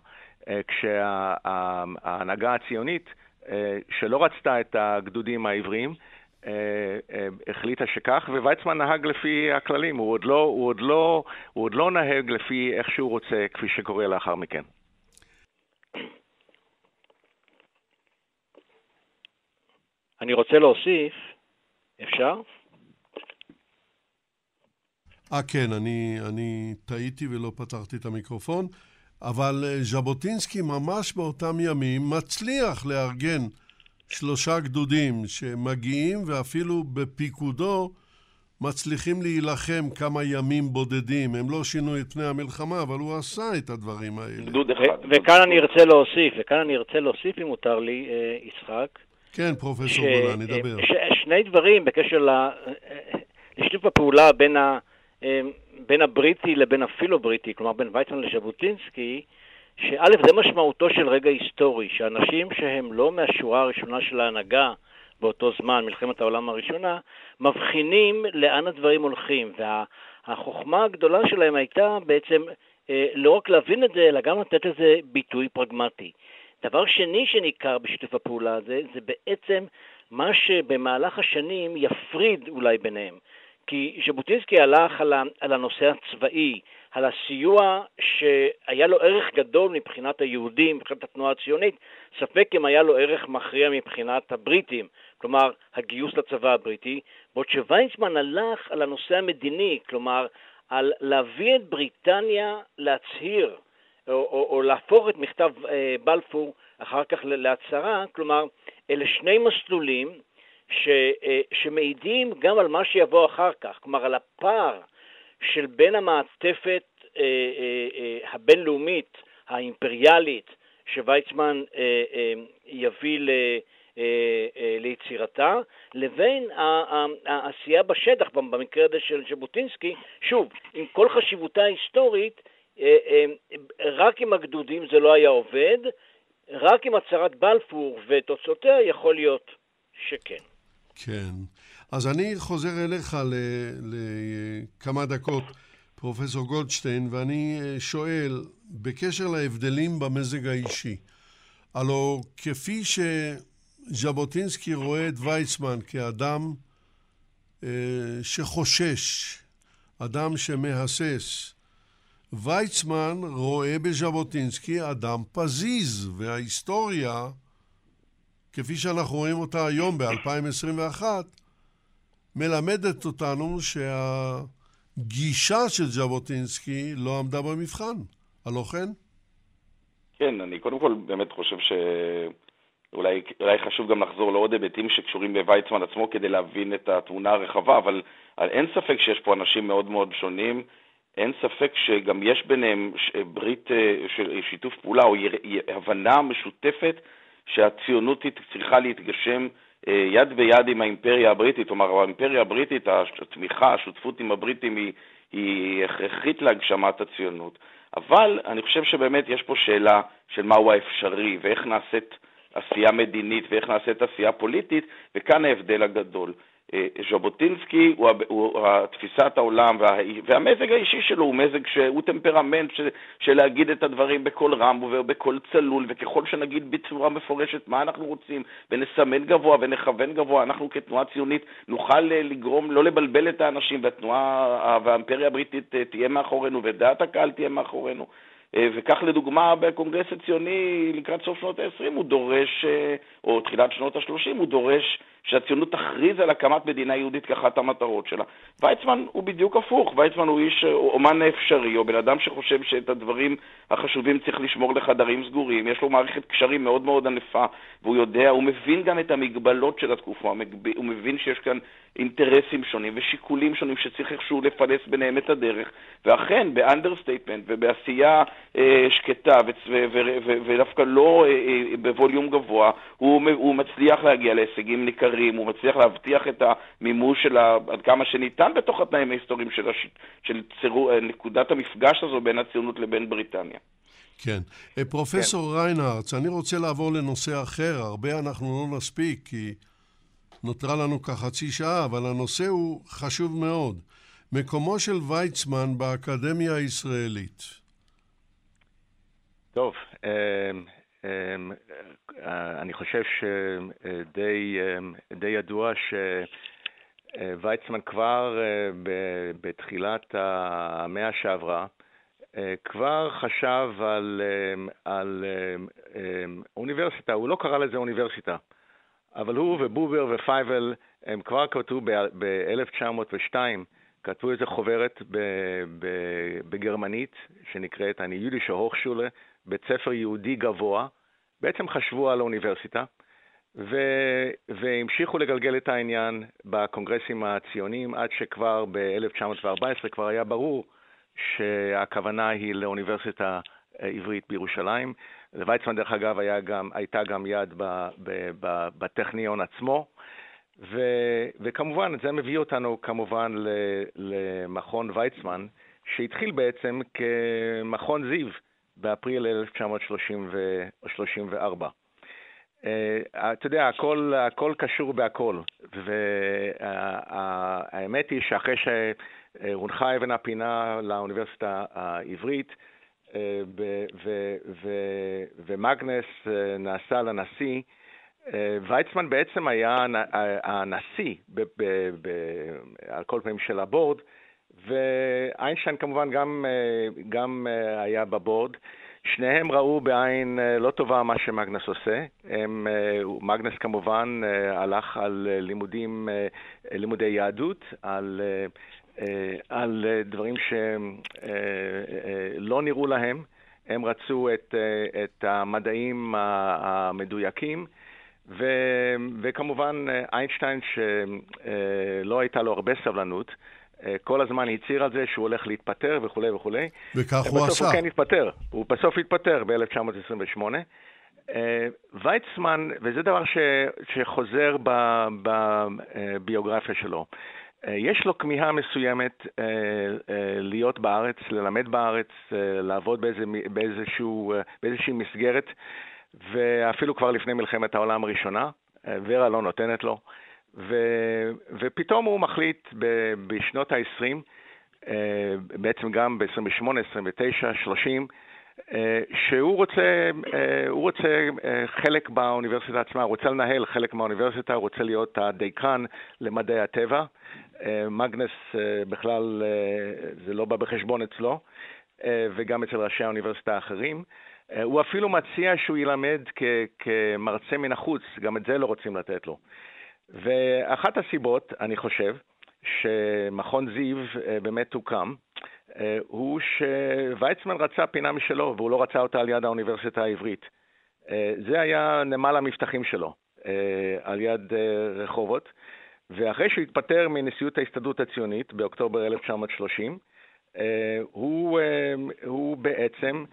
[0.48, 3.10] אה, כשההנהגה הציונית,
[3.50, 5.94] אה, שלא רצתה את הגדודים העבריים,
[7.48, 11.24] החליטה שכך, וויצמן נהג לפי הכללים, הוא עוד לא, הוא עוד לא,
[11.54, 14.62] הוא עוד לא נהג לפי איך שהוא רוצה, כפי שקורה לאחר מכן.
[20.22, 21.14] אני רוצה להוסיף,
[22.04, 22.42] אפשר?
[25.34, 28.68] אה, כן, אני, אני טעיתי ולא פתחתי את המיקרופון,
[29.22, 33.42] אבל אה, ז'בוטינסקי ממש באותם ימים מצליח לארגן
[34.10, 37.92] שלושה גדודים שמגיעים ואפילו בפיקודו
[38.62, 41.36] מצליחים להילחם כמה ימים בודדים.
[41.36, 44.46] הם לא שינו את פני המלחמה, אבל הוא עשה את הדברים האלה.
[44.46, 44.98] גדוד אחד.
[45.12, 49.00] וכאן אני ארצה להוסיף, וכאן אני ארצה להוסיף, אם מותר לי, אה, יצחק.
[49.34, 50.78] כן, פרופסור גולן, נדבר.
[51.24, 52.50] שני דברים בקשר אה,
[53.58, 54.80] לשיתוף הפעולה בין ה...
[55.24, 55.52] אמ,
[55.88, 59.22] בין הבריטי לבין הפילו-בריטי, כלומר בין ויצמן לז'בוטינסקי,
[59.78, 64.74] שא' זה משמעותו של רגע היסטורי, שאנשים שהם לא מהשורה הראשונה של ההנהגה
[65.22, 67.00] באותו זמן, מלחמת העולם הראשונה,
[67.40, 72.42] מבחינים לאן הדברים הולכים, והחוכמה הגדולה שלהם הייתה בעצם
[72.90, 76.12] אה, לא רק להבין את זה, אלא גם לתת לזה ביטוי פרגמטי.
[76.64, 79.66] דבר שני שניכר בשיתוף הפעולה הזה, זה בעצם
[80.12, 83.16] מה שבמהלך השנים יפריד אולי ביניהם.
[83.68, 86.60] כי ז'בוטינסקי הלך על, על הנושא הצבאי,
[86.92, 91.76] על הסיוע שהיה לו ערך גדול מבחינת היהודים, מבחינת התנועה הציונית,
[92.20, 97.00] ספק אם היה לו ערך מכריע מבחינת הבריטים, כלומר הגיוס לצבא הבריטי,
[97.36, 100.28] בעוד שוויינצמן הלך על הנושא המדיני, כלומר
[100.70, 103.56] על להביא את בריטניה להצהיר
[104.08, 108.44] או, או, או להפוך את מכתב אה, בלפור אחר כך להצהרה, כלומר
[108.90, 110.20] אלה שני מסלולים
[110.70, 110.88] ש,
[111.24, 114.80] אה, שמעידים גם על מה שיבוא אחר כך, כלומר על הפער
[115.42, 116.84] של בין המעטפת
[117.18, 120.50] אה, אה, הבינלאומית, האימפריאלית,
[120.94, 121.64] שוויצמן
[122.66, 123.30] יביא ל...
[124.80, 125.56] ליצירתה,
[125.94, 126.50] לבין
[127.26, 132.42] העשייה בשטח, במקרה הזה של ז'בוטינסקי, שוב, עם כל חשיבותה ההיסטורית,
[133.80, 135.78] רק עם הגדודים זה לא היה עובד,
[136.50, 139.52] רק עם הצהרת בלפור ותוצאותיה יכול להיות
[140.08, 140.49] שכן.
[141.04, 141.36] כן.
[141.92, 143.18] אז אני חוזר אליך
[143.82, 145.44] לכמה דקות,
[145.96, 150.98] פרופסור גולדשטיין, ואני שואל, בקשר להבדלים במזג האישי,
[151.74, 153.00] הלו כפי ש...
[153.92, 156.54] ז'בוטינסקי רואה את ויצמן כאדם
[157.64, 157.70] אה,
[158.24, 159.38] שחושש,
[160.00, 161.54] אדם שמהסס.
[162.34, 167.30] ויצמן רואה בז'בוטינסקי אדם פזיז, וההיסטוריה,
[168.54, 171.04] כפי שאנחנו רואים אותה היום ב-2021,
[172.36, 177.96] מלמדת אותנו שהגישה של ז'בוטינסקי לא עמדה במבחן.
[178.46, 178.90] הלא כן?
[180.20, 181.72] כן, אני קודם כל באמת חושב ש...
[182.94, 183.22] אולי,
[183.66, 188.02] חשוב גם לחזור לעוד היבטים שקשורים בוויצמן עצמו כדי להבין את התמונה הרחבה, אבל
[188.38, 190.64] אין ספק שיש פה אנשים מאוד מאוד שונים.
[191.18, 192.92] אין ספק שגם יש ביניהם
[193.34, 195.16] ברית אה, של שיתוף פעולה או
[195.68, 196.96] הבנה משותפת
[197.54, 199.48] שהציונות צריכה להתגשם
[199.88, 201.68] אה, יד ביד עם האימפריה הבריטית.
[201.68, 202.88] כלומר, האימפריה הבריטית,
[203.22, 204.94] התמיכה, השותפות עם הבריטים היא,
[205.32, 207.60] היא הכרחית להגשמת הציונות.
[207.98, 212.16] אבל אני חושב שבאמת יש פה שאלה של מהו האפשרי ואיך נעשית
[212.54, 216.34] עשייה מדינית ואיך נעשית עשייה פוליטית, וכאן ההבדל הגדול.
[216.74, 222.90] אה, ז'בוטינסקי הוא, הוא תפיסת העולם וה, והמזג האישי שלו הוא מזג שהוא טמפרמנט של,
[223.20, 228.44] של להגיד את הדברים בקול רם ובקול צלול וככל שנגיד בצורה מפורשת מה אנחנו רוצים
[228.72, 234.78] ונסמן גבוה ונכוון גבוה אנחנו כתנועה ציונית נוכל אה, לגרום לא לבלבל את האנשים והתנועה
[234.84, 238.06] והאימפריה הבריטית אה, תהיה מאחורינו ודעת הקהל תהיה מאחורינו.
[238.56, 243.96] אה, וכך לדוגמה בקונגרס הציוני לקראת סוף שנות ה-20 הוא דורש, אה, או תחילת שנות
[243.96, 248.24] ה-30, הוא דורש שהציונות תכריז על הקמת מדינה יהודית כאחת המטרות שלה.
[248.62, 252.90] ויצמן הוא בדיוק הפוך, ויצמן הוא איש אה, אומן אפשרי, או בן אדם שחושב שאת
[252.90, 253.36] הדברים
[253.72, 257.46] החשובים צריך לשמור לחדרים סגורים, יש לו מערכת קשרים מאוד מאוד ענפה,
[257.84, 260.34] והוא יודע, הוא מבין גם את המגבלות של התקופה,
[260.76, 261.58] הוא מבין שיש כאן
[262.00, 265.72] אינטרסים שונים ושיקולים שונים שצריך איכשהו לפלס ביניהם את הדרך,
[266.06, 268.24] ואכן, ב understatement ובעשייה
[268.58, 269.38] אה, שקטה
[270.46, 276.22] ודווקא לא אה, אה, בווליום גבוה, הוא, הוא מצליח להגיע להישגים ניכרים, הוא מצליח להבטיח
[276.30, 279.88] את המימוש של עד כמה שניתן בתוך התנאים ההיסטוריים של, הש,
[280.24, 283.60] של צירו, אה, נקודת המפגש הזו בין הציונות לבין בריטניה.
[284.18, 284.40] כן.
[284.78, 285.60] אה, פרופסור כן.
[285.60, 287.74] ריינהרץ, אני רוצה לעבור לנושא אחר.
[287.82, 289.54] הרבה אנחנו לא נספיק, כי
[290.44, 293.80] נותרה לנו כחצי שעה, אבל הנושא הוא חשוב מאוד.
[294.32, 297.44] מקומו של ויצמן באקדמיה הישראלית.
[299.54, 299.74] טוב,
[300.06, 300.52] אה,
[302.62, 304.58] אני חושב שדי
[305.28, 305.72] ידוע
[307.42, 308.40] שויצמן כבר
[309.42, 311.66] בתחילת המאה שעברה
[312.64, 314.22] כבר חשב על,
[314.86, 315.26] על
[316.58, 318.38] אוניברסיטה, הוא לא קרא לזה אוניברסיטה,
[319.16, 323.36] אבל הוא ובובר ופייבל הם כבר כתבו ב-1902,
[324.04, 325.02] כתבו איזה חוברת
[326.50, 327.16] בגרמנית
[327.52, 329.08] שנקראת אני יודישה הוכשולה,
[329.46, 330.88] בית ספר יהודי גבוה,
[331.42, 332.84] בעצם חשבו על האוניברסיטה,
[333.56, 333.78] ו...
[334.50, 340.66] והמשיכו לגלגל את העניין בקונגרסים הציוניים עד שכבר ב-1914 כבר היה ברור
[341.16, 343.40] שהכוונה היא לאוניברסיטה
[343.80, 344.94] עברית בירושלים.
[345.34, 349.88] לוויצמן, דרך אגב, גם, הייתה גם יד ב, ב, ב, בטכניון עצמו.
[350.60, 350.82] ו,
[351.40, 353.36] וכמובן, זה מביא אותנו כמובן
[353.96, 355.48] למכון ויצמן,
[355.96, 358.28] שהתחיל בעצם כמכון זיו
[358.82, 361.70] באפריל 1934.
[362.66, 363.02] אה,
[363.34, 365.40] אתה יודע, הכל, הכל קשור בהכל,
[366.66, 372.56] והאמת היא שאחרי שהונחה אבן הפינה לאוניברסיטה העברית,
[373.16, 373.42] אה,
[375.46, 377.62] ומגנס אה, נעשה לנשיא,
[378.68, 379.76] ויצמן בעצם היה
[380.44, 381.16] הנשיא,
[382.88, 383.98] על כל פנים של הבורד,
[384.68, 386.46] ואיינשטיין כמובן גם,
[387.10, 388.52] גם היה בבורד.
[389.04, 392.06] שניהם ראו בעין לא טובה מה שמגנס עושה.
[392.30, 392.68] הם,
[393.22, 396.10] מגנס כמובן הלך על לימודים,
[396.72, 398.22] לימודי יהדות, על,
[399.50, 400.36] על דברים
[402.38, 403.24] שלא נראו להם.
[403.68, 404.56] הם רצו את,
[405.04, 407.66] את המדעים המדויקים.
[408.30, 408.46] ו,
[409.22, 413.32] וכמובן איינשטיין, שלא הייתה לו הרבה סבלנות,
[414.04, 416.70] כל הזמן הצהיר על זה שהוא הולך להתפטר וכולי וכולי.
[416.96, 417.48] וכך הוא עשה.
[417.48, 418.30] בסוף הוא כן התפטר.
[418.50, 420.42] הוא בסוף התפטר ב-1928.
[421.94, 423.38] ויצמן, וזה דבר ש,
[423.94, 424.58] שחוזר
[425.24, 427.06] בביוגרפיה שלו,
[427.68, 429.28] יש לו כמיהה מסוימת
[430.40, 432.08] להיות בארץ, ללמד בארץ,
[432.62, 435.46] לעבוד באיזה, באיזשהו, באיזושהי מסגרת,
[436.34, 438.50] ואפילו כבר לפני מלחמת העולם הראשונה,
[438.86, 440.00] ורה לא נותנת לו.
[440.58, 440.76] ו,
[441.60, 444.16] ופתאום הוא מחליט ב, בשנות ה-20,
[444.88, 448.08] אה, בעצם גם ב-28, 29, 30,
[449.14, 454.62] שהוא רוצה, אה, הוא רוצה אה, חלק באוניברסיטה עצמה, הוא רוצה לנהל חלק מהאוניברסיטה, הוא
[454.62, 455.84] רוצה להיות הדיקן
[456.22, 457.04] למדעי הטבע.
[457.90, 458.32] מגנס
[458.90, 459.44] בכלל,
[460.26, 461.40] זה לא בא בחשבון אצלו,
[462.06, 464.04] וגם אצל ראשי האוניברסיטה האחרים.
[464.64, 466.22] הוא אפילו מציע שהוא ילמד
[466.80, 469.38] כמרצה מן החוץ, גם את זה לא רוצים לתת לו.
[470.14, 472.16] ואחת הסיבות, אני חושב,
[472.64, 475.14] שמכון זיו אה, באמת הוקם,
[475.80, 480.46] אה, הוא שוויצמן רצה פינה משלו, והוא לא רצה אותה על יד האוניברסיטה העברית.
[481.10, 483.14] אה, זה היה נמל המבטחים שלו,
[484.04, 484.54] על יד
[484.96, 485.50] רחובות,
[486.10, 489.98] ואחרי שהוא התפטר מנשיאות ההסתדרות הציונית באוקטובר 1930,
[491.12, 491.60] הוא,
[492.26, 493.24] הוא בעצם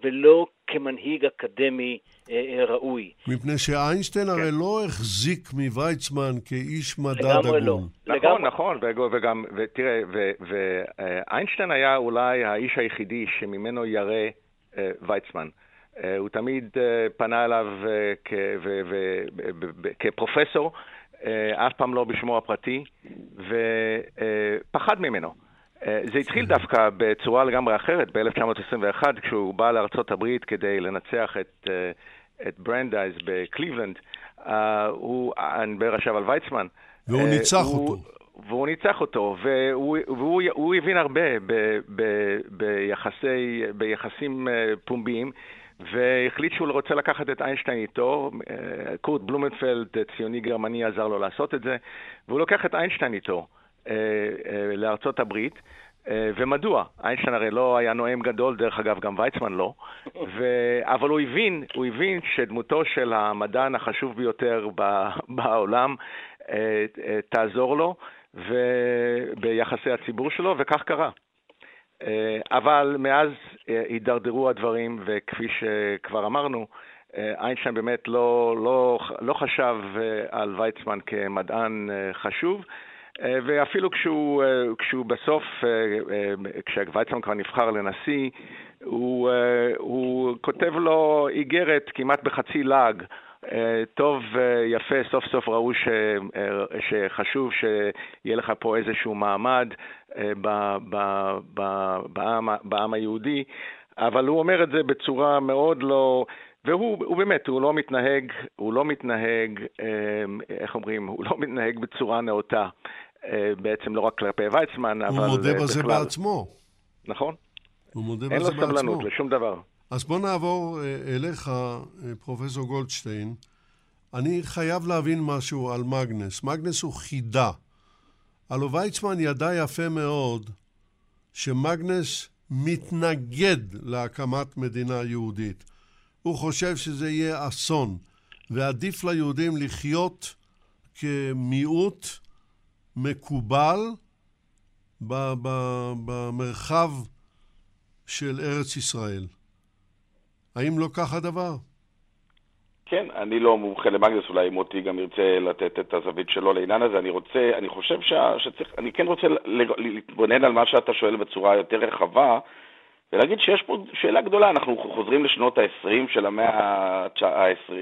[0.03, 1.99] ולא כמנהיג אקדמי
[2.31, 3.13] אה, אה, ראוי.
[3.29, 4.31] מפני שאיינשטיין כן.
[4.31, 7.45] הרי לא החזיק מוויצמן כאיש מדע דגון.
[7.47, 7.79] לגמרי לא.
[8.07, 8.49] נכון, לגמרי.
[8.49, 8.79] נכון,
[9.13, 10.01] וגם, ותראה,
[10.41, 14.13] ואיינשטיין היה אולי האיש היחידי שממנו ירא
[14.79, 15.49] אה, ויצמן.
[16.05, 17.67] אה, הוא תמיד אה, פנה אליו
[19.99, 20.81] כפרופסור, אה,
[21.55, 22.85] אף פעם לא בשמו הפרטי,
[23.37, 25.35] ופחד ממנו.
[25.87, 31.68] אה, זה התחיל דווקא בצורה לגמרי אחרת, ב-1921, כשהוא בא לארצות הברית כדי לנצח את,
[31.70, 31.90] אה,
[32.48, 33.96] את ברנדייס בקליבלנד.
[34.90, 36.67] הוא, אני מדבר עכשיו על ויצמן.
[37.08, 38.02] והוא ניצח הוא, אותו.
[38.48, 42.02] והוא ניצח אותו, והוא, והוא הוא הבין הרבה ב, ב,
[42.50, 44.48] ביחסי, ביחסים
[44.85, 45.33] פומביים.
[45.81, 48.31] והחליט שהוא רוצה לקחת את איינשטיין איתו.
[48.50, 51.77] אה, קורט בלומנפלד, ציוני גרמני, עזר לו לעשות את זה,
[52.29, 53.46] והוא לוקח את איינשטיין איתו
[53.88, 53.92] אה,
[54.46, 55.54] אה, לארצות הברית.
[56.37, 56.85] ומדוע?
[57.04, 59.72] איינשטיין הרי לא היה נואם גדול, דרך אגב, גם ויצמן לא,
[60.37, 60.44] ו...
[60.83, 64.68] אבל הוא הבין, הוא הבין שדמותו של המדען החשוב ביותר
[65.29, 65.94] בעולם
[67.29, 67.94] תעזור לו
[68.35, 71.10] וביחסי הציבור שלו, וכך קרה.
[72.51, 73.29] אבל מאז
[73.67, 76.67] הידרדרו הדברים, וכפי שכבר אמרנו,
[77.17, 79.77] איינשטיין באמת לא, לא, לא חשב
[80.31, 82.65] על ויצמן כמדען חשוב,
[83.23, 84.44] ואפילו כשהוא,
[84.79, 85.44] כשהוא בסוף,
[86.67, 88.31] כשוויצמן כבר נבחר לנשיא,
[88.85, 89.31] הוא,
[89.79, 93.03] הוא כותב לו איגרת כמעט בחצי לעג.
[93.94, 94.23] טוב,
[94.67, 95.88] יפה, סוף סוף ראו ש,
[96.88, 99.69] שחשוב שיהיה לך פה איזשהו מעמד
[102.13, 103.44] בעם, בעם היהודי,
[103.99, 106.27] אבל הוא אומר את זה בצורה מאוד לא...
[106.65, 109.61] והוא באמת, הוא לא מתנהג, הוא לא מתנהג,
[110.51, 112.69] איך אומרים, הוא לא מתנהג בצורה נאותה.
[113.63, 115.99] בעצם לא רק כלפי ויצמן, הוא אבל הוא מודה בזה בכלל.
[115.99, 116.47] בעצמו.
[117.09, 117.35] נכון?
[117.94, 118.79] הוא מודה אין בזה לו בעצמו.
[118.79, 119.57] סבלנות לשום דבר.
[119.91, 121.81] אז בוא נעבור אה, אליך, אה,
[122.25, 123.35] פרופסור גולדשטיין.
[124.15, 126.43] אני חייב להבין משהו על מגנס.
[126.43, 127.51] מגנס הוא חידה.
[128.51, 130.51] הלו ויצמן ידע יפה מאוד
[131.33, 135.65] שמגנס מתנגד להקמת מדינה יהודית.
[136.23, 137.99] הוא חושב שזה יהיה אסון,
[138.51, 140.35] ועדיף ליהודים לחיות
[140.95, 142.07] כמיעוט
[142.97, 143.81] מקובל
[145.01, 146.91] במרחב
[148.07, 149.27] של ארץ ישראל.
[150.57, 151.50] האם לא כך הדבר?
[152.87, 156.98] כן, אני לא מומחה למאגנס, אולי מוטי גם ירצה לתת את הזווית שלו לעניין הזה.
[156.98, 159.27] אני רוצה, אני חושב שה, שצריך, אני כן רוצה
[159.77, 162.38] להתבונן על מה שאתה שואל בצורה יותר רחבה,
[163.13, 167.07] ולהגיד שיש פה שאלה גדולה, אנחנו חוזרים לשנות ה-20 של המאה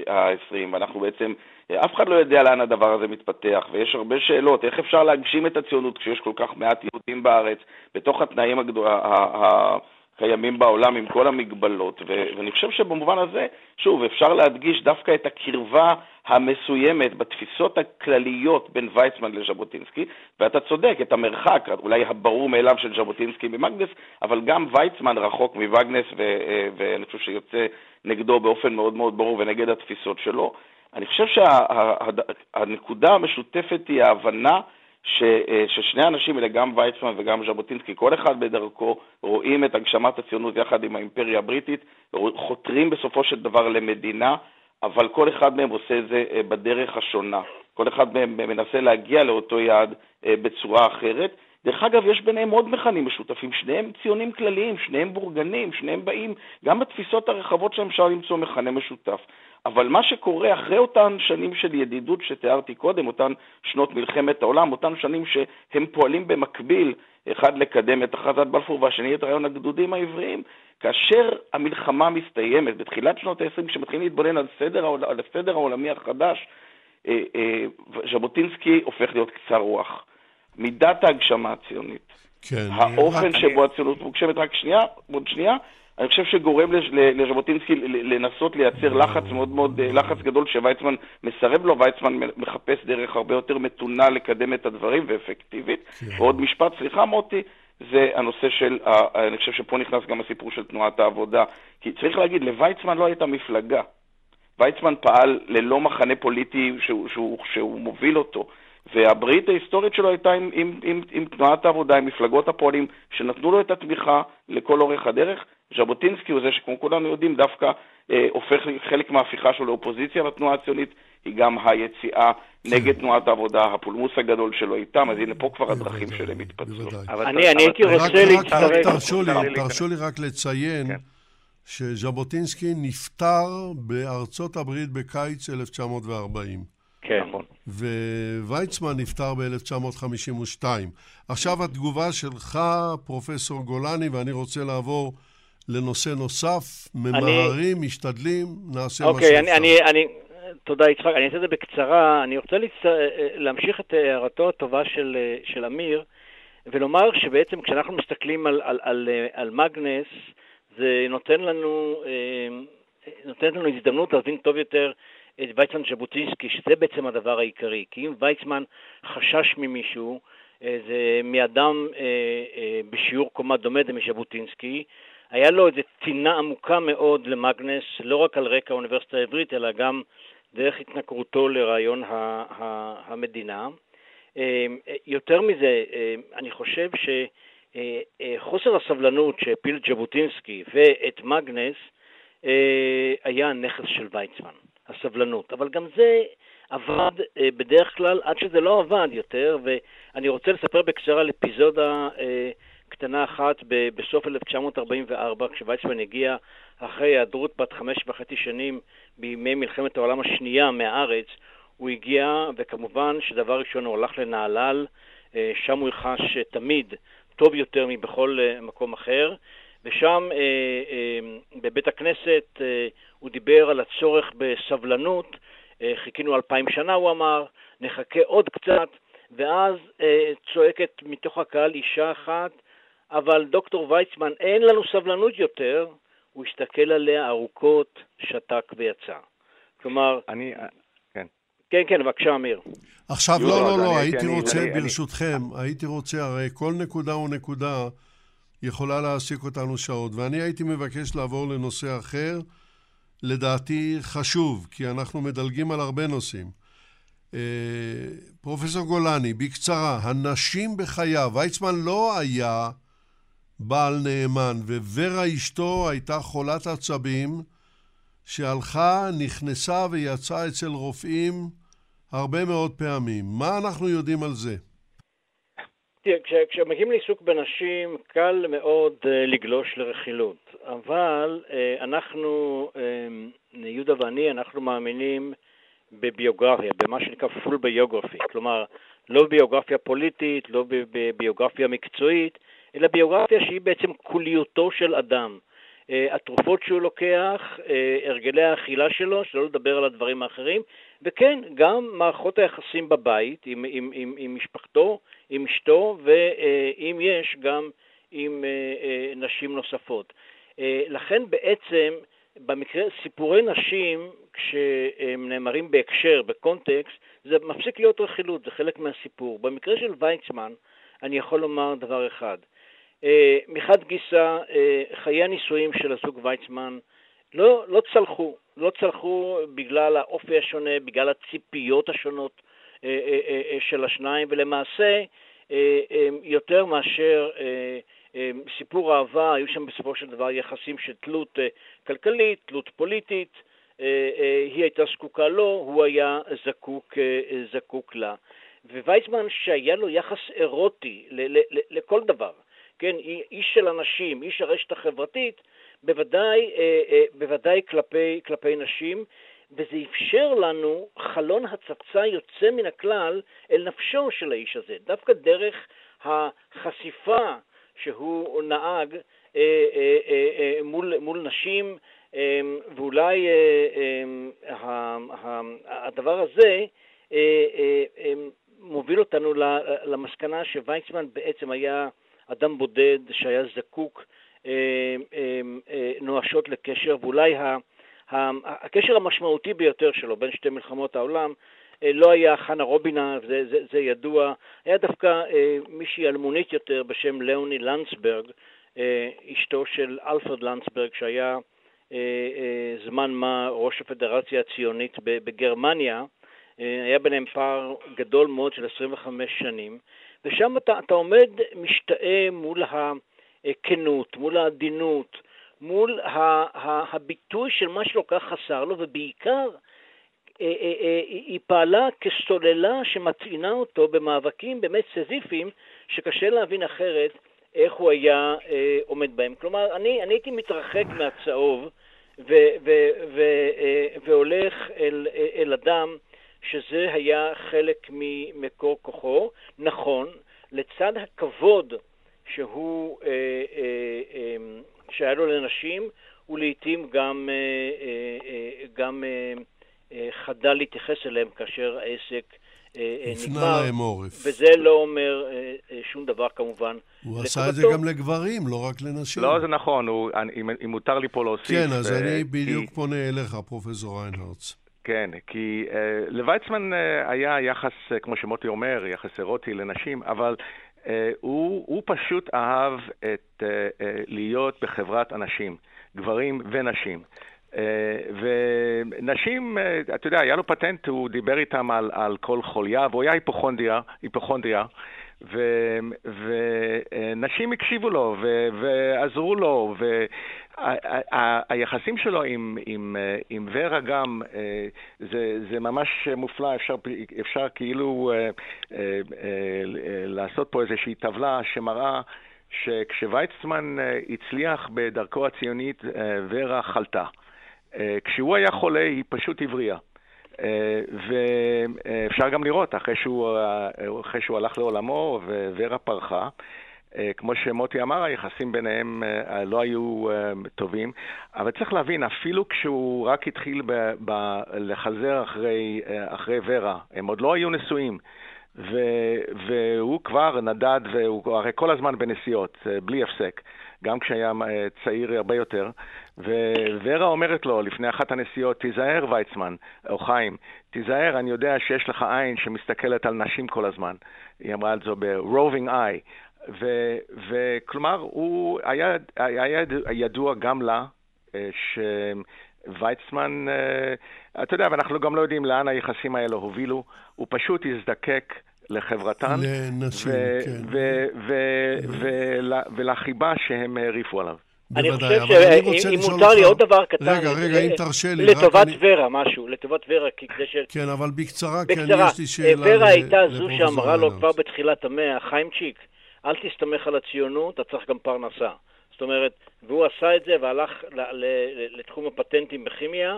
[0.07, 1.33] ה-20, ואנחנו בעצם,
[1.71, 5.57] אף אחד לא יודע לאן הדבר הזה מתפתח, ויש הרבה שאלות, איך אפשר להגשים את
[5.57, 7.57] הציונות כשיש כל כך מעט יהודים בארץ,
[7.95, 8.87] בתוך התנאים הגדול,
[10.17, 13.47] קיימים בעולם עם כל המגבלות, ו- ואני חושב שבמובן הזה,
[13.77, 15.93] שוב, אפשר להדגיש דווקא את הקרבה
[16.27, 20.05] המסוימת בתפיסות הכלליות בין ויצמן לז'בוטינסקי,
[20.39, 23.89] ואתה צודק, את המרחק, אולי הברור מאליו של ז'בוטינסקי ממגנס,
[24.21, 27.65] אבל גם ויצמן רחוק מווגנס, ו- ואני חושב שיוצא
[28.05, 30.53] נגדו באופן מאוד מאוד ברור ונגד התפיסות שלו.
[30.93, 34.59] אני חושב שהנקודה שה- המשותפת היא ההבנה
[35.05, 35.23] ש,
[35.67, 40.83] ששני אנשים אלה, גם ויצמן וגם ז'בוטינסקי, כל אחד בדרכו רואים את הגשמת הציונות יחד
[40.83, 41.85] עם האימפריה הבריטית,
[42.35, 44.35] חותרים בסופו של דבר למדינה,
[44.83, 47.41] אבל כל אחד מהם עושה את זה בדרך השונה.
[47.73, 49.93] כל אחד מהם מנסה להגיע לאותו יעד
[50.23, 51.35] בצורה אחרת.
[51.65, 56.33] דרך אגב, יש ביניהם עוד מכנים משותפים, שניהם ציונים כלליים, שניהם בורגנים, שניהם באים,
[56.65, 59.21] גם בתפיסות הרחבות שלהם אפשר למצוא מכנה משותף.
[59.65, 63.31] אבל מה שקורה אחרי אותן שנים של ידידות שתיארתי קודם, אותן
[63.63, 66.93] שנות מלחמת העולם, אותן שנים שהם פועלים במקביל,
[67.31, 70.43] אחד לקדם את הכרזת בלפור והשני את רעיון הגדודים העבריים,
[70.79, 76.47] כאשר המלחמה מסתיימת, בתחילת שנות ה-20, כשמתחילים להתבונן על סדר, על הסדר העולמי החדש,
[78.11, 80.05] ז'בוטינסקי הופך להיות קצר רוח.
[80.57, 82.13] מידת ההגשמה הציונית.
[82.41, 82.67] כן.
[82.71, 83.37] האופן רק...
[83.37, 84.79] שבו הציונות מוגשמת, רק שנייה,
[85.11, 85.57] עוד שנייה,
[85.99, 92.19] אני חושב שגורם לז'בוטינסקי לנסות לייצר לחץ מאוד מאוד, לחץ גדול שוויצמן מסרב לו, ויצמן
[92.37, 95.79] מחפש דרך הרבה יותר מתונה לקדם את הדברים ואפקטיבית.
[95.99, 96.05] כן.
[96.17, 97.41] ועוד משפט, סליחה מוטי,
[97.91, 98.79] זה הנושא של,
[99.15, 101.43] אני חושב שפה נכנס גם הסיפור של תנועת העבודה.
[101.81, 103.81] כי צריך להגיד, לוויצמן לא הייתה מפלגה.
[104.59, 108.47] ויצמן פעל ללא מחנה פוליטי שהוא, שהוא, שהוא מוביל אותו.
[108.93, 113.61] והברית ההיסטורית שלו הייתה עם, עם, עם, עם תנועת העבודה, עם מפלגות הפועלים, שנתנו לו
[113.61, 115.45] את התמיכה לכל אורך הדרך.
[115.77, 117.71] ז'בוטינסקי הוא זה שכמו כולנו יודעים, דווקא
[118.11, 120.89] אה, הופך חלק מההפיכה שלו לאופוזיציה לתנועה הציונית,
[121.25, 122.31] היא גם היציאה
[122.65, 126.89] נגד תנועת העבודה, הפולמוס הגדול שלו איתם, אז הנה פה כבר הדרכים שלהם התפצלו.
[127.09, 128.71] אני הייתי רוצה להצטרף...
[129.55, 130.87] תרשו לי רק לציין
[131.65, 136.74] שז'בוטינסקי נפטר בארצות הברית בקיץ 1940.
[137.07, 137.23] כן.
[137.27, 137.45] נכון.
[138.47, 140.65] וויצמן נפטר ב-1952.
[141.29, 142.59] עכשיו התגובה שלך,
[143.05, 145.13] פרופסור גולני, ואני רוצה לעבור
[145.69, 146.87] לנושא נוסף.
[146.95, 147.85] ממהרים, אני...
[147.85, 148.45] משתדלים,
[148.75, 149.57] נעשה אוקיי, מה שאפשר.
[149.57, 150.07] אני, אני, אני,
[150.63, 152.23] תודה יצחק, אני אעשה את זה בקצרה.
[152.23, 152.85] אני רוצה לצ...
[153.35, 156.03] להמשיך את הערתו הטובה של, של אמיר,
[156.65, 160.07] ולומר שבעצם כשאנחנו מסתכלים על, על, על, על מגנס,
[160.77, 161.95] זה נותן לנו,
[163.25, 164.91] נותן לנו הזדמנות להבין טוב יותר
[165.43, 167.85] את ויצמן ז'בוטינסקי, שזה בעצם הדבר העיקרי.
[167.91, 168.63] כי אם ויצמן
[169.05, 170.19] חשש ממישהו,
[170.61, 171.87] זה מאדם
[172.89, 174.83] בשיעור קומה דומה לז'בוטינסקי,
[175.29, 180.01] היה לו איזו טינה עמוקה מאוד למאגנס, לא רק על רקע האוניברסיטה העברית, אלא גם
[180.53, 182.03] דרך התנכרותו לרעיון
[183.05, 183.67] המדינה.
[185.07, 185.83] יותר מזה,
[186.35, 191.75] אני חושב שחוסר הסבלנות שהפיל ז'בוטינסקי ואת מאגנס
[193.23, 194.64] היה נכס של ויצמן.
[194.89, 196.23] הסבלנות, אבל גם זה
[196.69, 202.09] עבד אה, בדרך כלל עד שזה לא עבד יותר, ואני רוצה לספר בקצרה על אפיזודה
[202.19, 202.51] אה,
[202.89, 203.55] קטנה אחת
[203.95, 206.35] בסוף 1944, כשוויצמן הגיע
[206.79, 208.79] אחרי היעדרות בת חמש וחצי שנים
[209.17, 211.25] בימי מלחמת העולם השנייה מהארץ,
[211.77, 214.85] הוא הגיע, וכמובן שדבר ראשון הוא הלך לנהלל,
[215.35, 216.93] אה, שם הוא חש תמיד
[217.35, 219.35] טוב יותר מבכל מקום אחר,
[219.85, 220.29] ושם
[221.61, 222.61] בבית הכנסת
[223.19, 225.37] הוא דיבר על הצורך בסבלנות,
[226.03, 227.45] חיכינו אלפיים שנה, הוא אמר,
[227.81, 228.89] נחכה עוד קצת,
[229.37, 229.75] ואז
[230.53, 232.51] צועקת מתוך הקהל אישה אחת,
[233.11, 235.87] אבל דוקטור ויצמן, אין לנו סבלנות יותר,
[236.33, 239.17] הוא הסתכל עליה ארוכות, שתק ויצא.
[239.81, 240.19] כלומר...
[240.29, 240.53] אני...
[241.13, 241.25] כן.
[241.69, 242.61] כן, כן, בבקשה, אמיר.
[243.09, 247.87] עכשיו, לא, לא, לא, הייתי רוצה, ברשותכם, הייתי רוצה, הרי כל נקודה ונקודה
[248.65, 252.41] יכולה להעסיק אותנו שעות, ואני הייתי מבקש לעבור לנושא אחר,
[253.23, 256.51] לדעתי חשוב, כי אנחנו מדלגים על הרבה נושאים.
[257.33, 257.39] אה,
[258.41, 262.69] פרופסור גולני, בקצרה, הנשים בחייו, ויצמן לא היה
[263.59, 267.43] בעל נאמן, ווורה אשתו הייתה חולת עצבים
[268.25, 271.49] שהלכה, נכנסה ויצאה אצל רופאים
[272.11, 273.25] הרבה מאוד פעמים.
[273.25, 274.55] מה אנחנו יודעים על זה?
[276.49, 284.61] כשמגיעים לעיסוק בנשים, קל מאוד uh, לגלוש לרכילות, אבל uh, אנחנו, uh, יהודה ואני, אנחנו
[284.61, 285.33] מאמינים
[285.91, 288.65] בביוגרפיה, במה שנקרא full biography, כלומר,
[289.09, 292.37] לא בביוגרפיה פוליטית, לא בביוגרפיה מקצועית,
[292.75, 295.39] אלא ביוגרפיה שהיא בעצם כוליותו של אדם.
[295.89, 300.61] אה, התרופות שהוא לוקח, אה, הרגלי האכילה שלו, שלא לדבר על הדברים האחרים,
[301.01, 307.69] וכן, גם מערכות היחסים בבית עם, עם, עם, עם משפחתו, עם אשתו, ואם יש, גם
[308.11, 310.13] עם אה, נשים נוספות.
[310.87, 311.93] לכן בעצם,
[312.45, 319.39] במקרה, סיפורי נשים, כשהם נאמרים בהקשר, בקונטקסט, זה מפסיק להיות רכילות, זה חלק מהסיפור.
[319.39, 320.53] במקרה של ויצמן,
[321.03, 322.37] אני יכול לומר דבר אחד,
[323.47, 326.77] מחד גיסא, אה, חיי הנישואים של הזוג ויצמן
[327.33, 332.41] לא, לא צלחו, לא צלחו בגלל האופי השונה, בגלל הציפיות השונות
[332.83, 335.03] אה, של השניים, ולמעשה
[336.23, 337.29] יותר מאשר
[338.57, 341.39] סיפור אהבה, היו שם בסופו של דבר יחסים של תלות
[341.87, 343.33] כלכלית, תלות פוליטית,
[343.79, 346.97] היא הייתה זקוקה לו, הוא היה זקוק,
[347.53, 348.15] זקוק לה.
[348.85, 351.07] וויצמן שהיה לו יחס אירוטי
[351.71, 352.31] לכל דבר,
[352.79, 352.95] כן,
[353.31, 355.41] איש של אנשים, איש הרשת החברתית,
[355.83, 359.05] בוודאי, אה, אה, בוודאי כלפי, כלפי נשים,
[359.51, 363.21] וזה אפשר לנו חלון הצצה יוצא מן הכלל
[363.51, 365.55] אל נפשו של האיש הזה, דווקא דרך
[366.03, 367.35] החשיפה
[367.83, 368.97] שהוא נהג
[369.35, 371.77] אה, מול, מול נשים,
[372.75, 373.27] ואולי
[375.65, 376.65] הדבר הזה
[378.59, 379.33] מוביל אותנו
[379.85, 381.89] למסקנה שוויצמן בעצם היה
[382.27, 384.05] אדם בודד שהיה זקוק
[384.45, 387.35] אה, אה, אה, נואשות לקשר, ואולי
[388.09, 391.33] הקשר המשמעותי ביותר שלו בין שתי מלחמות העולם
[391.81, 394.33] לא היה חנה רובינה, זה, זה, זה ידוע,
[394.65, 395.23] היה דווקא
[395.69, 398.25] מישהי אלמונית יותר בשם לאוני לנדסברג,
[399.33, 401.37] אשתו של אלפרד לנדסברג, שהיה
[402.85, 406.03] זמן מה ראש הפדרציה הציונית בגרמניה,
[406.57, 409.79] היה ביניהם פער גדול מאוד של 25 שנים,
[410.25, 415.17] ושם אתה, אתה עומד משתאה מול הכנות, מול העדינות,
[415.61, 419.49] מול ה, ה, הביטוי של מה שלא כך חסר לו, ובעיקר
[420.41, 425.49] אה, אה, אה, היא פעלה כסוללה שמטעינה אותו במאבקים באמת סזיפיים,
[425.87, 427.11] שקשה להבין אחרת
[427.55, 428.35] איך הוא היה
[428.85, 429.35] עומד בהם.
[429.35, 431.69] כלומר, אני, אני הייתי מתרחק מהצהוב
[432.19, 433.21] ו, ו, ו,
[434.05, 435.97] והולך אל, אל אדם
[436.51, 439.29] שזה היה חלק ממקור כוחו.
[439.59, 440.07] נכון,
[440.51, 441.73] לצד הכבוד
[442.33, 444.35] שהוא, אה, אה, אה,
[444.91, 445.89] שהיה לו לנשים,
[446.25, 449.33] הוא לעיתים גם, אה, אה, אה גם אה,
[449.91, 452.25] אה, חדל להתייחס אליהם כאשר העסק
[452.77, 453.61] אה, אה נגמר.
[453.61, 454.25] להם עורף.
[454.25, 456.77] וזה לא אומר אה, אה, שום דבר כמובן.
[457.03, 459.23] הוא עשה את זה גם לגברים, לא רק לנשים.
[459.23, 461.47] לא, זה נכון, הוא, אם, אם מותר לי פה להוסיף...
[461.47, 462.75] כן, אז אני בדיוק כי...
[462.75, 464.64] פונה אליך, פרופסור ריינהרץ.
[464.85, 465.73] כן, כי uh,
[466.07, 466.75] לוויצמן uh,
[467.09, 470.35] היה יחס, uh, כמו שמוטי אומר, יחס אירוטי לנשים, אבל
[470.83, 470.87] uh,
[471.21, 475.57] הוא, הוא פשוט אהב את, uh, uh, להיות בחברת אנשים,
[475.95, 477.03] גברים ונשים.
[477.51, 477.55] Uh,
[478.21, 483.03] ונשים, uh, אתה יודע, היה לו פטנט, הוא דיבר איתם על, על כל חוליה, והוא
[483.03, 484.63] היה היפוכונדריה, היפוכונדריה
[486.01, 489.75] ונשים הקשיבו לו ו, ועזרו לו,
[490.57, 492.95] והיחסים שלו עם, עם,
[493.29, 494.67] עם ורה גם, אה,
[494.99, 496.75] זה, זה ממש מופלא, אפשר,
[497.19, 498.29] אפשר כאילו אה,
[498.71, 499.01] אה,
[500.05, 502.01] לעשות פה איזושהי טבלה שמראה
[502.49, 503.75] שכשוויצמן
[504.09, 505.81] הצליח בדרכו הציונית,
[506.29, 507.05] ורה חלתה.
[508.03, 509.77] כשהוא היה חולה, היא פשוט הבריאה.
[511.07, 513.37] ואפשר גם לראות, אחרי שהוא,
[514.01, 515.21] אחרי שהוא הלך לעולמו
[515.55, 516.29] ורה פרחה,
[516.97, 520.91] אה, כמו שמוטי אמר, היחסים ביניהם אה, לא היו אה, טובים,
[521.35, 527.21] אבל צריך להבין, אפילו כשהוא רק התחיל ב- ב- לחזר אחרי, אחרי ורה, הם עוד
[527.21, 527.97] לא היו נשואים.
[528.57, 533.41] ו- והוא כבר נדד, והוא הרי כל הזמן בנסיעות, בלי הפסק,
[533.83, 534.31] גם כשהיה
[534.83, 535.69] צעיר הרבה יותר.
[536.17, 539.55] וורה אומרת לו לפני אחת הנסיעות, תיזהר ויצמן,
[539.89, 540.37] או חיים,
[540.69, 543.95] תיזהר, אני יודע שיש לך עין שמסתכלת על נשים כל הזמן.
[544.39, 545.99] היא אמרה את זה ב-roving eye.
[547.29, 550.85] וכלומר, הוא היה, היה ידוע גם לה
[551.35, 553.93] אה, שוויצמן, אה,
[554.43, 556.83] אתה יודע, ואנחנו גם לא יודעים לאן היחסים האלה הובילו,
[557.15, 558.33] הוא פשוט הזדקק
[558.69, 559.35] לחברתן.
[559.39, 560.11] לנשים,
[560.45, 560.77] כן.
[562.75, 564.37] ולחיבה שהם העריפו עליו.
[564.75, 564.91] אני
[565.63, 569.47] חושב שאם מותר לי עוד דבר קטן, רגע, רגע, אם תרשה לי, לטובת ורה משהו,
[569.47, 570.57] לטובת ורה, כדי ש...
[570.69, 575.17] כן, אבל בקצרה, כן, יש לי שאלה ורה הייתה זו שאמרה לו כבר בתחילת המאה,
[575.29, 575.79] חיימצ'יק,
[576.25, 578.49] אל תסתמך על הציונות, אתה צריך גם פרנסה.
[578.91, 579.31] זאת אומרת,
[579.67, 580.69] והוא עשה את זה והלך
[581.77, 583.17] לתחום הפטנטים בכימיה,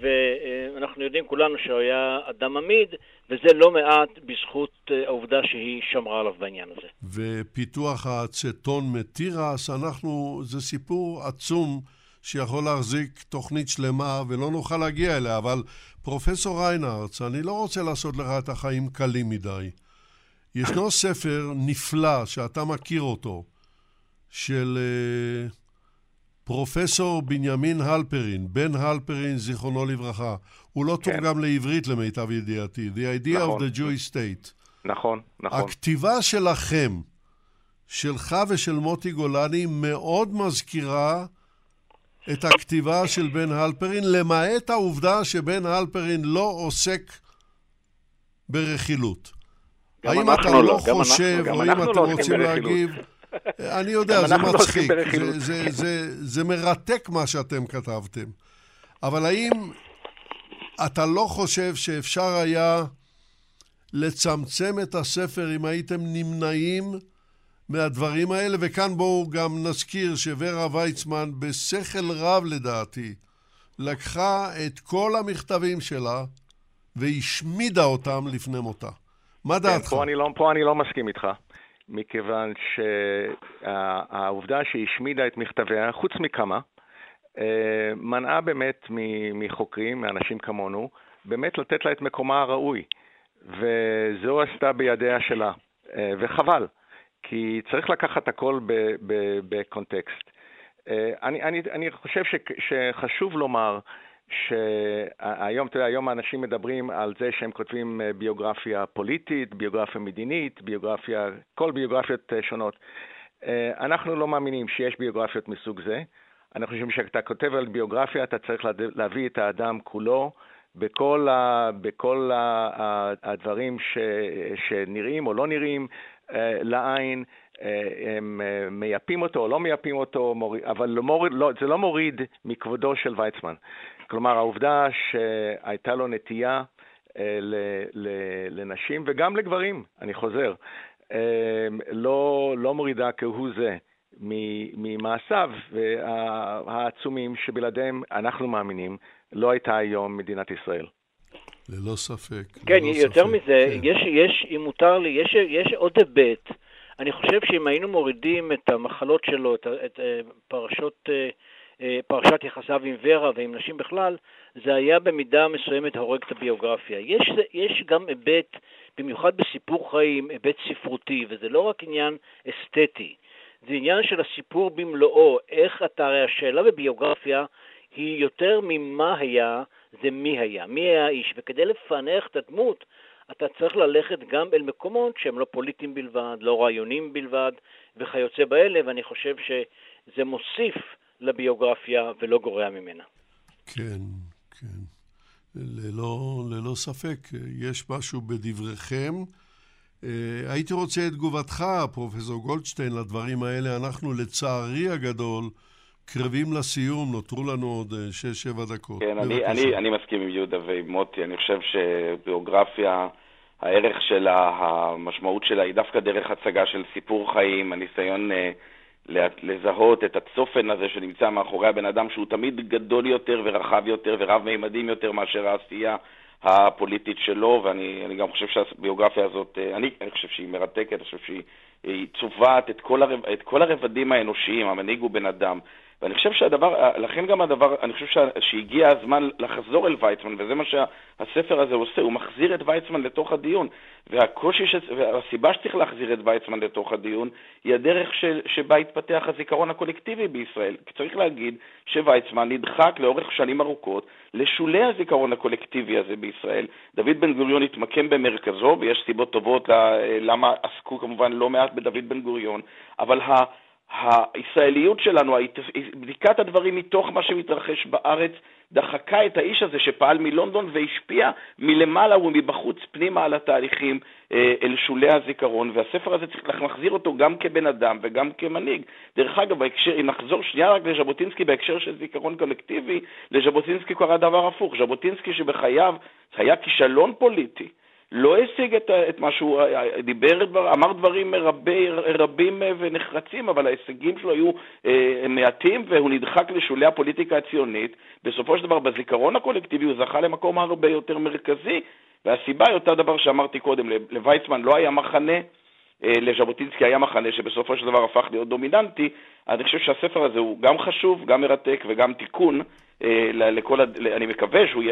[0.00, 2.88] ואנחנו יודעים כולנו שהוא היה אדם עמיד,
[3.30, 6.88] וזה לא מעט בזכות אה, העובדה שהיא שמרה עליו בעניין הזה.
[7.14, 11.80] ופיתוח האצטון מתירס, אנחנו, זה סיפור עצום
[12.22, 15.62] שיכול להחזיק תוכנית שלמה ולא נוכל להגיע אליה, אבל
[16.02, 19.70] פרופסור ריינהרץ, אני לא רוצה לעשות לך את החיים קלים מדי.
[20.54, 23.44] ישנו ספר נפלא שאתה מכיר אותו,
[24.30, 25.67] של uh,
[26.48, 30.36] פרופסור בנימין הלפרין, בן הלפרין, זיכרונו לברכה.
[30.72, 31.12] הוא לא כן.
[31.12, 33.60] תורגם לעברית למיטב ידיעתי, The Idea נכון.
[33.60, 34.52] of the Jewish State.
[34.84, 35.60] נכון, נכון.
[35.60, 37.00] הכתיבה שלכם,
[37.86, 41.26] שלך ושל מוטי גולני, מאוד מזכירה
[42.32, 47.12] את הכתיבה של בן הלפרין, למעט העובדה שבן הלפרין לא עוסק
[48.48, 49.32] ברכילות.
[50.04, 52.90] האם אתה לא, לא חושב, או אם אתם לא רוצים להגיב...
[53.60, 58.24] אני יודע, זה לא מצחיק, זה, זה, זה, זה מרתק מה שאתם כתבתם.
[59.02, 59.52] אבל האם
[60.86, 62.84] אתה לא חושב שאפשר היה
[63.92, 66.94] לצמצם את הספר אם הייתם נמנעים
[67.68, 68.56] מהדברים האלה?
[68.60, 73.14] וכאן בואו גם נזכיר שוורה ויצמן, בשכל רב לדעתי,
[73.78, 76.24] לקחה את כל המכתבים שלה
[76.96, 78.90] והשמידה אותם לפני מותה.
[79.44, 79.88] מה כן, דעתך?
[79.88, 81.26] פה אני, לא, פה אני לא מסכים איתך,
[81.88, 86.60] מכיוון שהעובדה שהיא השמידה את מכתביה, חוץ מכמה,
[87.38, 88.86] אה, מנעה באמת
[89.34, 90.90] מחוקרים, מאנשים כמונו,
[91.24, 92.82] באמת לתת לה את מקומה הראוי.
[93.46, 95.52] וזו עשתה בידיה שלה,
[95.96, 96.66] אה, וחבל,
[97.22, 98.60] כי צריך לקחת הכל
[99.48, 100.30] בקונטקסט.
[100.88, 103.78] אה, אני, אני, אני חושב ש, שחשוב לומר
[104.30, 110.62] שהיום, אתה יודע, היום האנשים מדברים על זה שהם כותבים אה, ביוגרפיה פוליטית, ביוגרפיה מדינית,
[110.62, 112.76] ביוגרפיה, כל ביוגרפיות אה, שונות.
[113.44, 116.02] אה, אנחנו לא מאמינים שיש ביוגרפיות מסוג זה.
[116.56, 120.32] אנחנו חושבים שכשאתה כותב על ביוגרפיה, אתה צריך להביא את האדם כולו
[120.74, 123.98] בכל, ה, בכל ה, הדברים ש,
[124.68, 125.88] שנראים או לא נראים
[126.62, 127.24] לעין.
[128.06, 132.96] הם מייפים אותו או לא מייפים אותו, אבל לא מוריד, לא, זה לא מוריד מכבודו
[132.96, 133.54] של ויצמן.
[134.10, 136.62] כלומר, העובדה שהייתה לו נטייה
[137.18, 137.38] אה,
[138.50, 140.54] לנשים וגם לגברים, אני חוזר,
[141.12, 143.76] אה, לא, לא מורידה כהוא זה
[144.76, 145.50] ממעשיו
[146.66, 148.96] העצומים שבלעדיהם, אנחנו מאמינים,
[149.32, 150.86] לא הייתה היום מדינת ישראל.
[151.68, 152.64] ללא ספק.
[152.66, 153.80] כן, ללא יותר ספק, מזה, כן.
[153.82, 156.48] יש, יש, אם מותר לי, יש, יש עוד היבט.
[156.98, 161.08] אני חושב שאם היינו מורידים את המחלות שלו, את, את אה, פרשות
[162.06, 164.16] פרשת יחסיו עם ורה ועם נשים בכלל,
[164.64, 166.98] זה היה במידה מסוימת הורג את הביוגרפיה.
[166.98, 168.56] יש, יש גם היבט,
[168.98, 172.16] במיוחד בסיפור חיים, היבט ספרותי, וזה לא רק עניין
[172.48, 173.14] אסתטי,
[173.68, 177.44] זה עניין של הסיפור במלואו, איך אתה, הרי השאלה בביוגרפיה
[177.96, 179.62] היא יותר ממה היה,
[180.02, 182.84] זה מי היה, מי היה האיש, וכדי לפענח את הדמות,
[183.30, 187.52] אתה צריך ללכת גם אל מקומות שהם לא פוליטיים בלבד, לא רעיונים בלבד
[187.96, 190.76] וכיוצא באלה, ואני חושב שזה מוסיף
[191.20, 193.04] לביוגרפיה ולא גורע ממנה.
[193.66, 194.00] כן,
[194.50, 194.80] כן.
[195.54, 197.18] ללא, ללא ספק,
[197.60, 199.14] יש משהו בדבריכם.
[200.04, 201.64] אה, הייתי רוצה את תגובתך,
[201.94, 203.76] פרופסור גולדשטיין, לדברים האלה.
[203.76, 205.44] אנחנו, לצערי הגדול,
[206.04, 209.00] קרבים לסיום, נותרו לנו עוד 6-7 אה, דקות.
[209.00, 211.24] כן, אני, אני, אני מסכים עם יהודה ועם מוטי.
[211.24, 213.08] אני חושב שביוגרפיה
[213.60, 218.50] הערך שלה, המשמעות שלה היא דווקא דרך הצגה של סיפור חיים, הניסיון אה,
[219.42, 224.88] לזהות את הצופן הזה שנמצא מאחורי הבן אדם, שהוא תמיד גדול יותר ורחב יותר ורב-מימדים
[224.88, 225.96] יותר מאשר העשייה
[226.42, 231.18] הפוליטית שלו, ואני גם חושב שהביוגרפיה הזאת, אה, אני, אני חושב שהיא מרתקת, אני חושב
[231.26, 235.58] שהיא צובעת את כל, הרב, את כל הרבדים האנושיים, המנהיג הוא בן אדם.
[236.02, 238.06] ואני חושב שהדבר, לכן גם הדבר, אני חושב
[238.40, 243.32] שהגיע הזמן לחזור אל ויצמן, וזה מה שהספר הזה עושה, הוא מחזיר את ויצמן לתוך
[243.32, 243.68] הדיון.
[244.10, 244.74] והקושי, ש...
[244.96, 247.28] והסיבה שצריך להחזיר את ויצמן לתוך הדיון,
[247.64, 248.24] היא הדרך ש...
[248.46, 250.76] שבה התפתח הזיכרון הקולקטיבי בישראל.
[250.96, 251.54] צריך להגיד
[251.86, 256.66] שוויצמן נדחק לאורך שנים ארוכות לשולי הזיכרון הקולקטיבי הזה בישראל.
[256.94, 259.68] דוד בן גוריון התמקם במרכזו, ויש סיבות טובות
[260.20, 262.60] למה עסקו כמובן לא מעט בדוד בן גוריון,
[262.98, 263.44] אבל ה...
[263.90, 265.36] הישראליות שלנו,
[265.94, 268.32] בדיקת הדברים מתוך מה שמתרחש בארץ,
[268.72, 274.00] דחקה את האיש הזה שפעל מלונדון והשפיע מלמעלה ומבחוץ פנימה על התהליכים
[274.32, 278.82] אה, אל שולי הזיכרון, והספר הזה צריך להחזיר אותו גם כבן אדם וגם כמנהיג.
[279.16, 284.46] דרך אגב, בהקשר, אם נחזור שנייה רק לז'בוטינסקי בהקשר של זיכרון קולקטיבי, לז'בוטינסקי קרה דבר
[284.46, 284.74] הפוך.
[284.78, 285.94] ז'בוטינסקי שבחייו
[286.36, 287.68] היה כישלון פוליטי.
[288.12, 289.62] לא השיג את, את מה שהוא
[290.04, 294.50] דיבר, אמר דברים רבי, רבים ונחרצים, אבל ההישגים שלו היו
[294.86, 297.96] אה, מעטים והוא נדחק לשולי הפוליטיקה הציונית.
[298.24, 301.80] בסופו של דבר, בזיכרון הקולקטיבי הוא זכה למקום הרבה יותר מרכזי,
[302.24, 305.40] והסיבה היא אותה דבר שאמרתי קודם, לוויצמן לא היה מחנה, אה,
[306.02, 309.08] לז'בוטינסקי היה מחנה שבסופו של דבר הפך להיות דומיננטי,
[309.48, 312.60] אני חושב שהספר הזה הוא גם חשוב, גם מרתק וגם תיקון
[313.04, 313.80] אה, לכל,
[314.16, 314.82] אני מקווה שהוא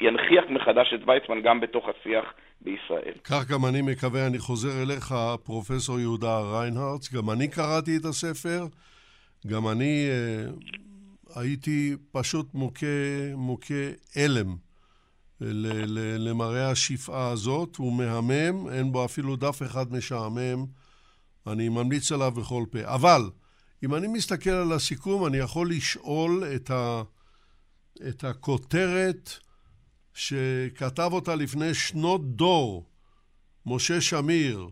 [0.00, 2.24] ינכיח מחדש את ויצמן גם בתוך השיח
[2.60, 3.12] בישראל.
[3.24, 8.60] כך גם אני מקווה, אני חוזר אליך, פרופסור יהודה ריינהרץ, גם אני קראתי את הספר,
[9.46, 12.86] גם אני uh, הייתי פשוט מוכה,
[13.36, 13.84] מוכה
[14.16, 14.67] הלם
[15.40, 20.66] למראה השפעה הזאת, הוא מהמם, אין בו אפילו דף אחד משעמם,
[21.46, 22.78] אני ממליץ עליו בכל פה.
[22.84, 23.30] אבל,
[23.84, 27.02] אם אני מסתכל על הסיכום, אני יכול לשאול את, ה,
[28.08, 29.30] את הכותרת
[30.14, 32.86] שכתב אותה לפני שנות דור,
[33.66, 34.68] משה שמיר,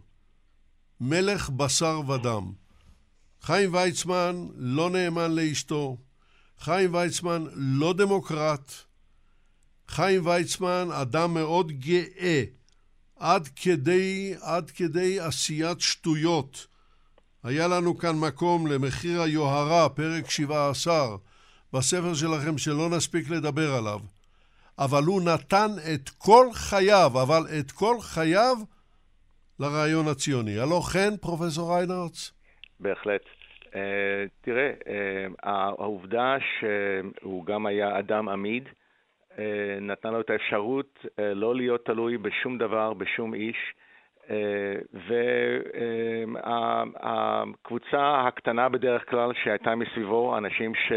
[1.01, 2.53] מלך בשר ודם.
[3.43, 5.97] חיים ויצמן לא נאמן לאשתו,
[6.59, 8.73] חיים ויצמן לא דמוקרט,
[9.89, 12.43] חיים ויצמן אדם מאוד גאה,
[13.18, 16.66] עד כדי, עד כדי עשיית שטויות.
[17.45, 21.16] היה לנו כאן מקום למחיר היוהרה, פרק 17,
[21.72, 24.01] בספר שלכם שלא נספיק לדבר עליו.
[24.78, 28.57] אבל הוא נתן את כל חייו, אבל את כל חייו
[29.61, 30.59] לרעיון הציוני.
[30.59, 32.32] הלא כן, פרופסור ריינרץ?
[32.80, 33.22] בהחלט.
[33.62, 33.78] Uh,
[34.41, 34.89] תראה, uh,
[35.43, 38.68] העובדה שהוא גם היה אדם עמיד,
[39.80, 43.57] נתנה לו את האפשרות uh, לא להיות תלוי בשום דבר, בשום איש,
[44.22, 44.30] uh,
[47.03, 50.93] והקבוצה הקטנה בדרך כלל שהייתה מסביבו, אנשים ש...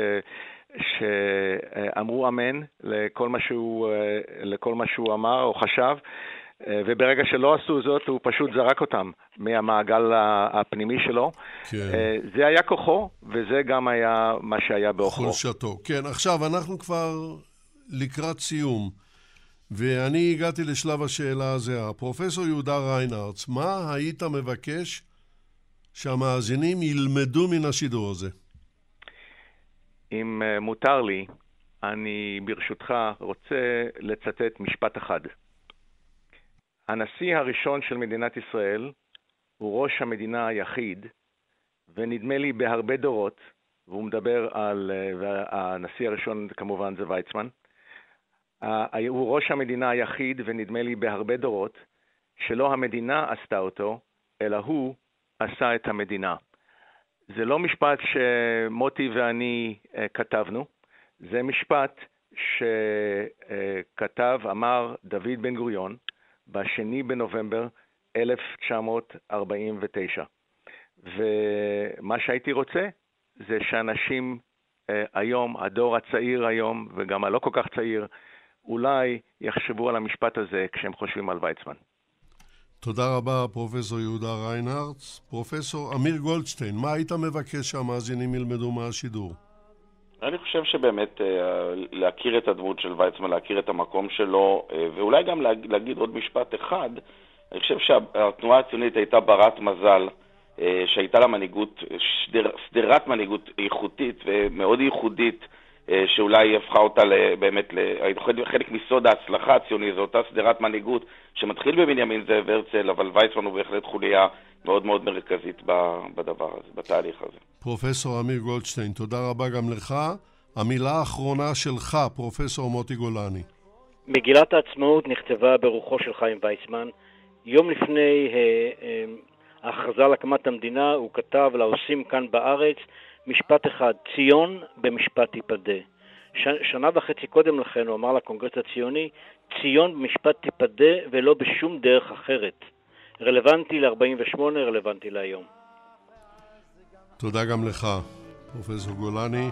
[0.78, 3.90] שאמרו אמן לכל מה שהוא,
[4.42, 5.98] לכל מה שהוא אמר או חשב,
[6.68, 10.12] וברגע שלא עשו זאת, הוא פשוט זרק אותם מהמעגל
[10.54, 11.32] הפנימי שלו.
[11.72, 11.78] כן.
[12.36, 15.26] זה היה כוחו, וזה גם היה מה שהיה באוכלו.
[15.26, 15.78] חולשתו.
[15.84, 17.14] כן, עכשיו אנחנו כבר
[17.90, 18.90] לקראת סיום,
[19.72, 21.94] ואני הגעתי לשלב השאלה הזהה.
[21.94, 25.04] פרופסור יהודה ריינארץ, מה היית מבקש
[25.94, 28.30] שהמאזינים ילמדו מן השידור הזה?
[30.12, 31.26] אם אה, מותר לי,
[31.84, 35.20] אני ברשותך רוצה לצטט משפט אחד.
[36.88, 38.92] הנשיא הראשון של מדינת ישראל
[39.58, 41.06] הוא ראש המדינה היחיד,
[41.96, 43.42] ונדמה לי בהרבה דורות,
[43.88, 47.48] והוא מדבר על, אה, והנשיא הראשון כמובן זה ויצמן,
[49.08, 51.78] הוא ראש המדינה היחיד, ונדמה לי בהרבה דורות,
[52.48, 54.00] שלא המדינה עשתה אותו,
[54.42, 54.96] אלא הוא
[55.40, 56.36] עשה את המדינה.
[57.36, 60.66] זה לא משפט שמוטי ואני uh, כתבנו,
[61.20, 62.00] זה משפט
[62.34, 65.98] שכתב, uh, אמר דוד בן גוריון
[66.48, 67.68] ב-2 בנובמבר
[68.16, 70.24] 1949.
[71.04, 72.88] ומה שהייתי רוצה
[73.36, 74.40] זה שאנשים uh,
[75.14, 78.08] היום, הדור הצעיר היום, וגם הלא כל כך צעיר,
[78.66, 81.74] אולי יחשבו על המשפט הזה כשהם חושבים על ויצמן.
[82.80, 85.22] תודה רבה, פרופסור יהודה ריינהרץ.
[85.30, 89.32] פרופסור אמיר גולדשטיין, מה היית מבקש שהמאזינים ילמדו מהשידור?
[90.24, 91.28] אני חושב שבאמת אה,
[91.92, 96.56] להכיר את הדמות של ויצמן, להכיר את המקום שלו, אה, ואולי גם להגיד עוד משפט
[96.56, 96.90] אחד,
[97.52, 100.10] אני חושב שהתנועה הציונית הייתה ברת מזל,
[100.62, 101.84] אה, שהייתה לה מנהיגות,
[102.70, 105.46] שדרת מנהיגות איכותית ומאוד ייחודית
[106.16, 107.02] שאולי הפכה אותה
[107.40, 107.74] באמת,
[108.46, 113.54] חלק מסוד ההצלחה הציוני, זו אותה שדרת מנהיגות שמתחיל בבנימין זאב הרצל, אבל ויצמן הוא
[113.54, 114.28] בהחלט חוליה
[114.66, 115.62] מאוד מאוד מרכזית
[116.16, 117.38] בדבר הזה, בתהליך הזה.
[117.64, 119.94] פרופסור אמיר גולדשטיין, תודה רבה גם לך.
[120.56, 123.44] המילה האחרונה שלך, פרופסור מוטי גולני.
[124.08, 126.88] מגילת העצמאות נכתבה ברוחו של חיים ויצמן.
[127.46, 129.06] יום לפני אה, אה,
[129.64, 132.78] ההכרזה על הקמת המדינה הוא כתב לעושים כאן בארץ
[133.30, 135.80] משפט אחד, ציון במשפט תיפדה.
[136.34, 139.10] ש, שנה וחצי קודם לכן הוא אמר לקונגרס הציוני,
[139.62, 142.60] ציון במשפט תיפדה ולא בשום דרך אחרת.
[143.22, 145.44] רלוונטי ל-48, רלוונטי להיום.
[147.18, 147.88] תודה גם לך,
[148.54, 149.50] פרופסור גולני.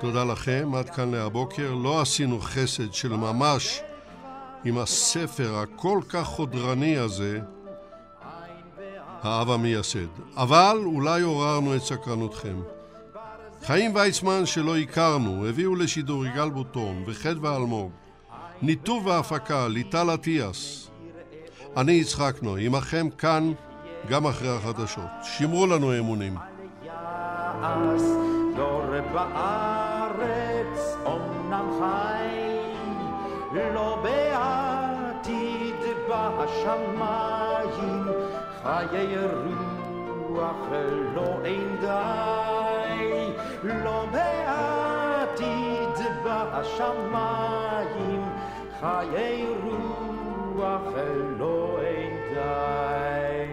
[0.00, 1.70] תודה לכם, עד כאן להבוקר.
[1.84, 3.80] לא עשינו חסד של ממש
[4.64, 7.40] עם הספר הכל כך חודרני הזה,
[9.22, 10.08] האב המייסד.
[10.36, 12.56] אבל אולי עוררנו את סקרנותכם.
[13.66, 17.90] חיים ויצמן שלא הכרנו הביאו לשידור יגאל בוטון וחדווה אלמוג.
[18.62, 20.90] ניתוב והפקה ליטל אטיאס.
[21.76, 23.52] אני יצחק נוי, עמכם כאן
[24.08, 25.10] גם אחרי החדשות.
[25.22, 26.34] שמרו לנו אמונים.
[33.74, 35.74] לא בעתיד
[38.62, 39.16] חיי
[40.28, 40.68] רוח
[41.14, 43.32] לא אין די,
[43.62, 48.22] לא בעתיד בשמיים,
[48.80, 50.82] חיי רוח
[51.38, 53.46] לא אין די.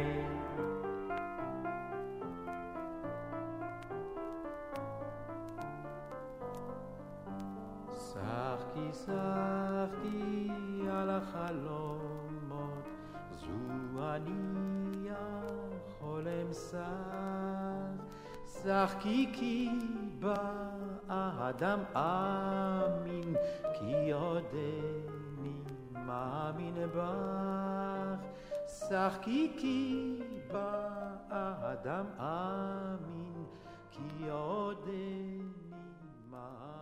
[7.97, 10.49] שחקי שחקי
[10.91, 12.87] על החלומות,
[13.31, 13.47] זו
[14.15, 14.76] אני
[16.49, 18.07] החולם שח.
[18.63, 19.69] שחקי כי
[20.19, 23.35] באדם אמין,
[23.73, 25.61] כי עודני
[25.93, 28.25] מאמין בך.
[28.67, 30.19] שחקי כי
[30.51, 33.45] באדם אמין,
[33.91, 35.41] כי עודני
[36.31, 36.76] מאמין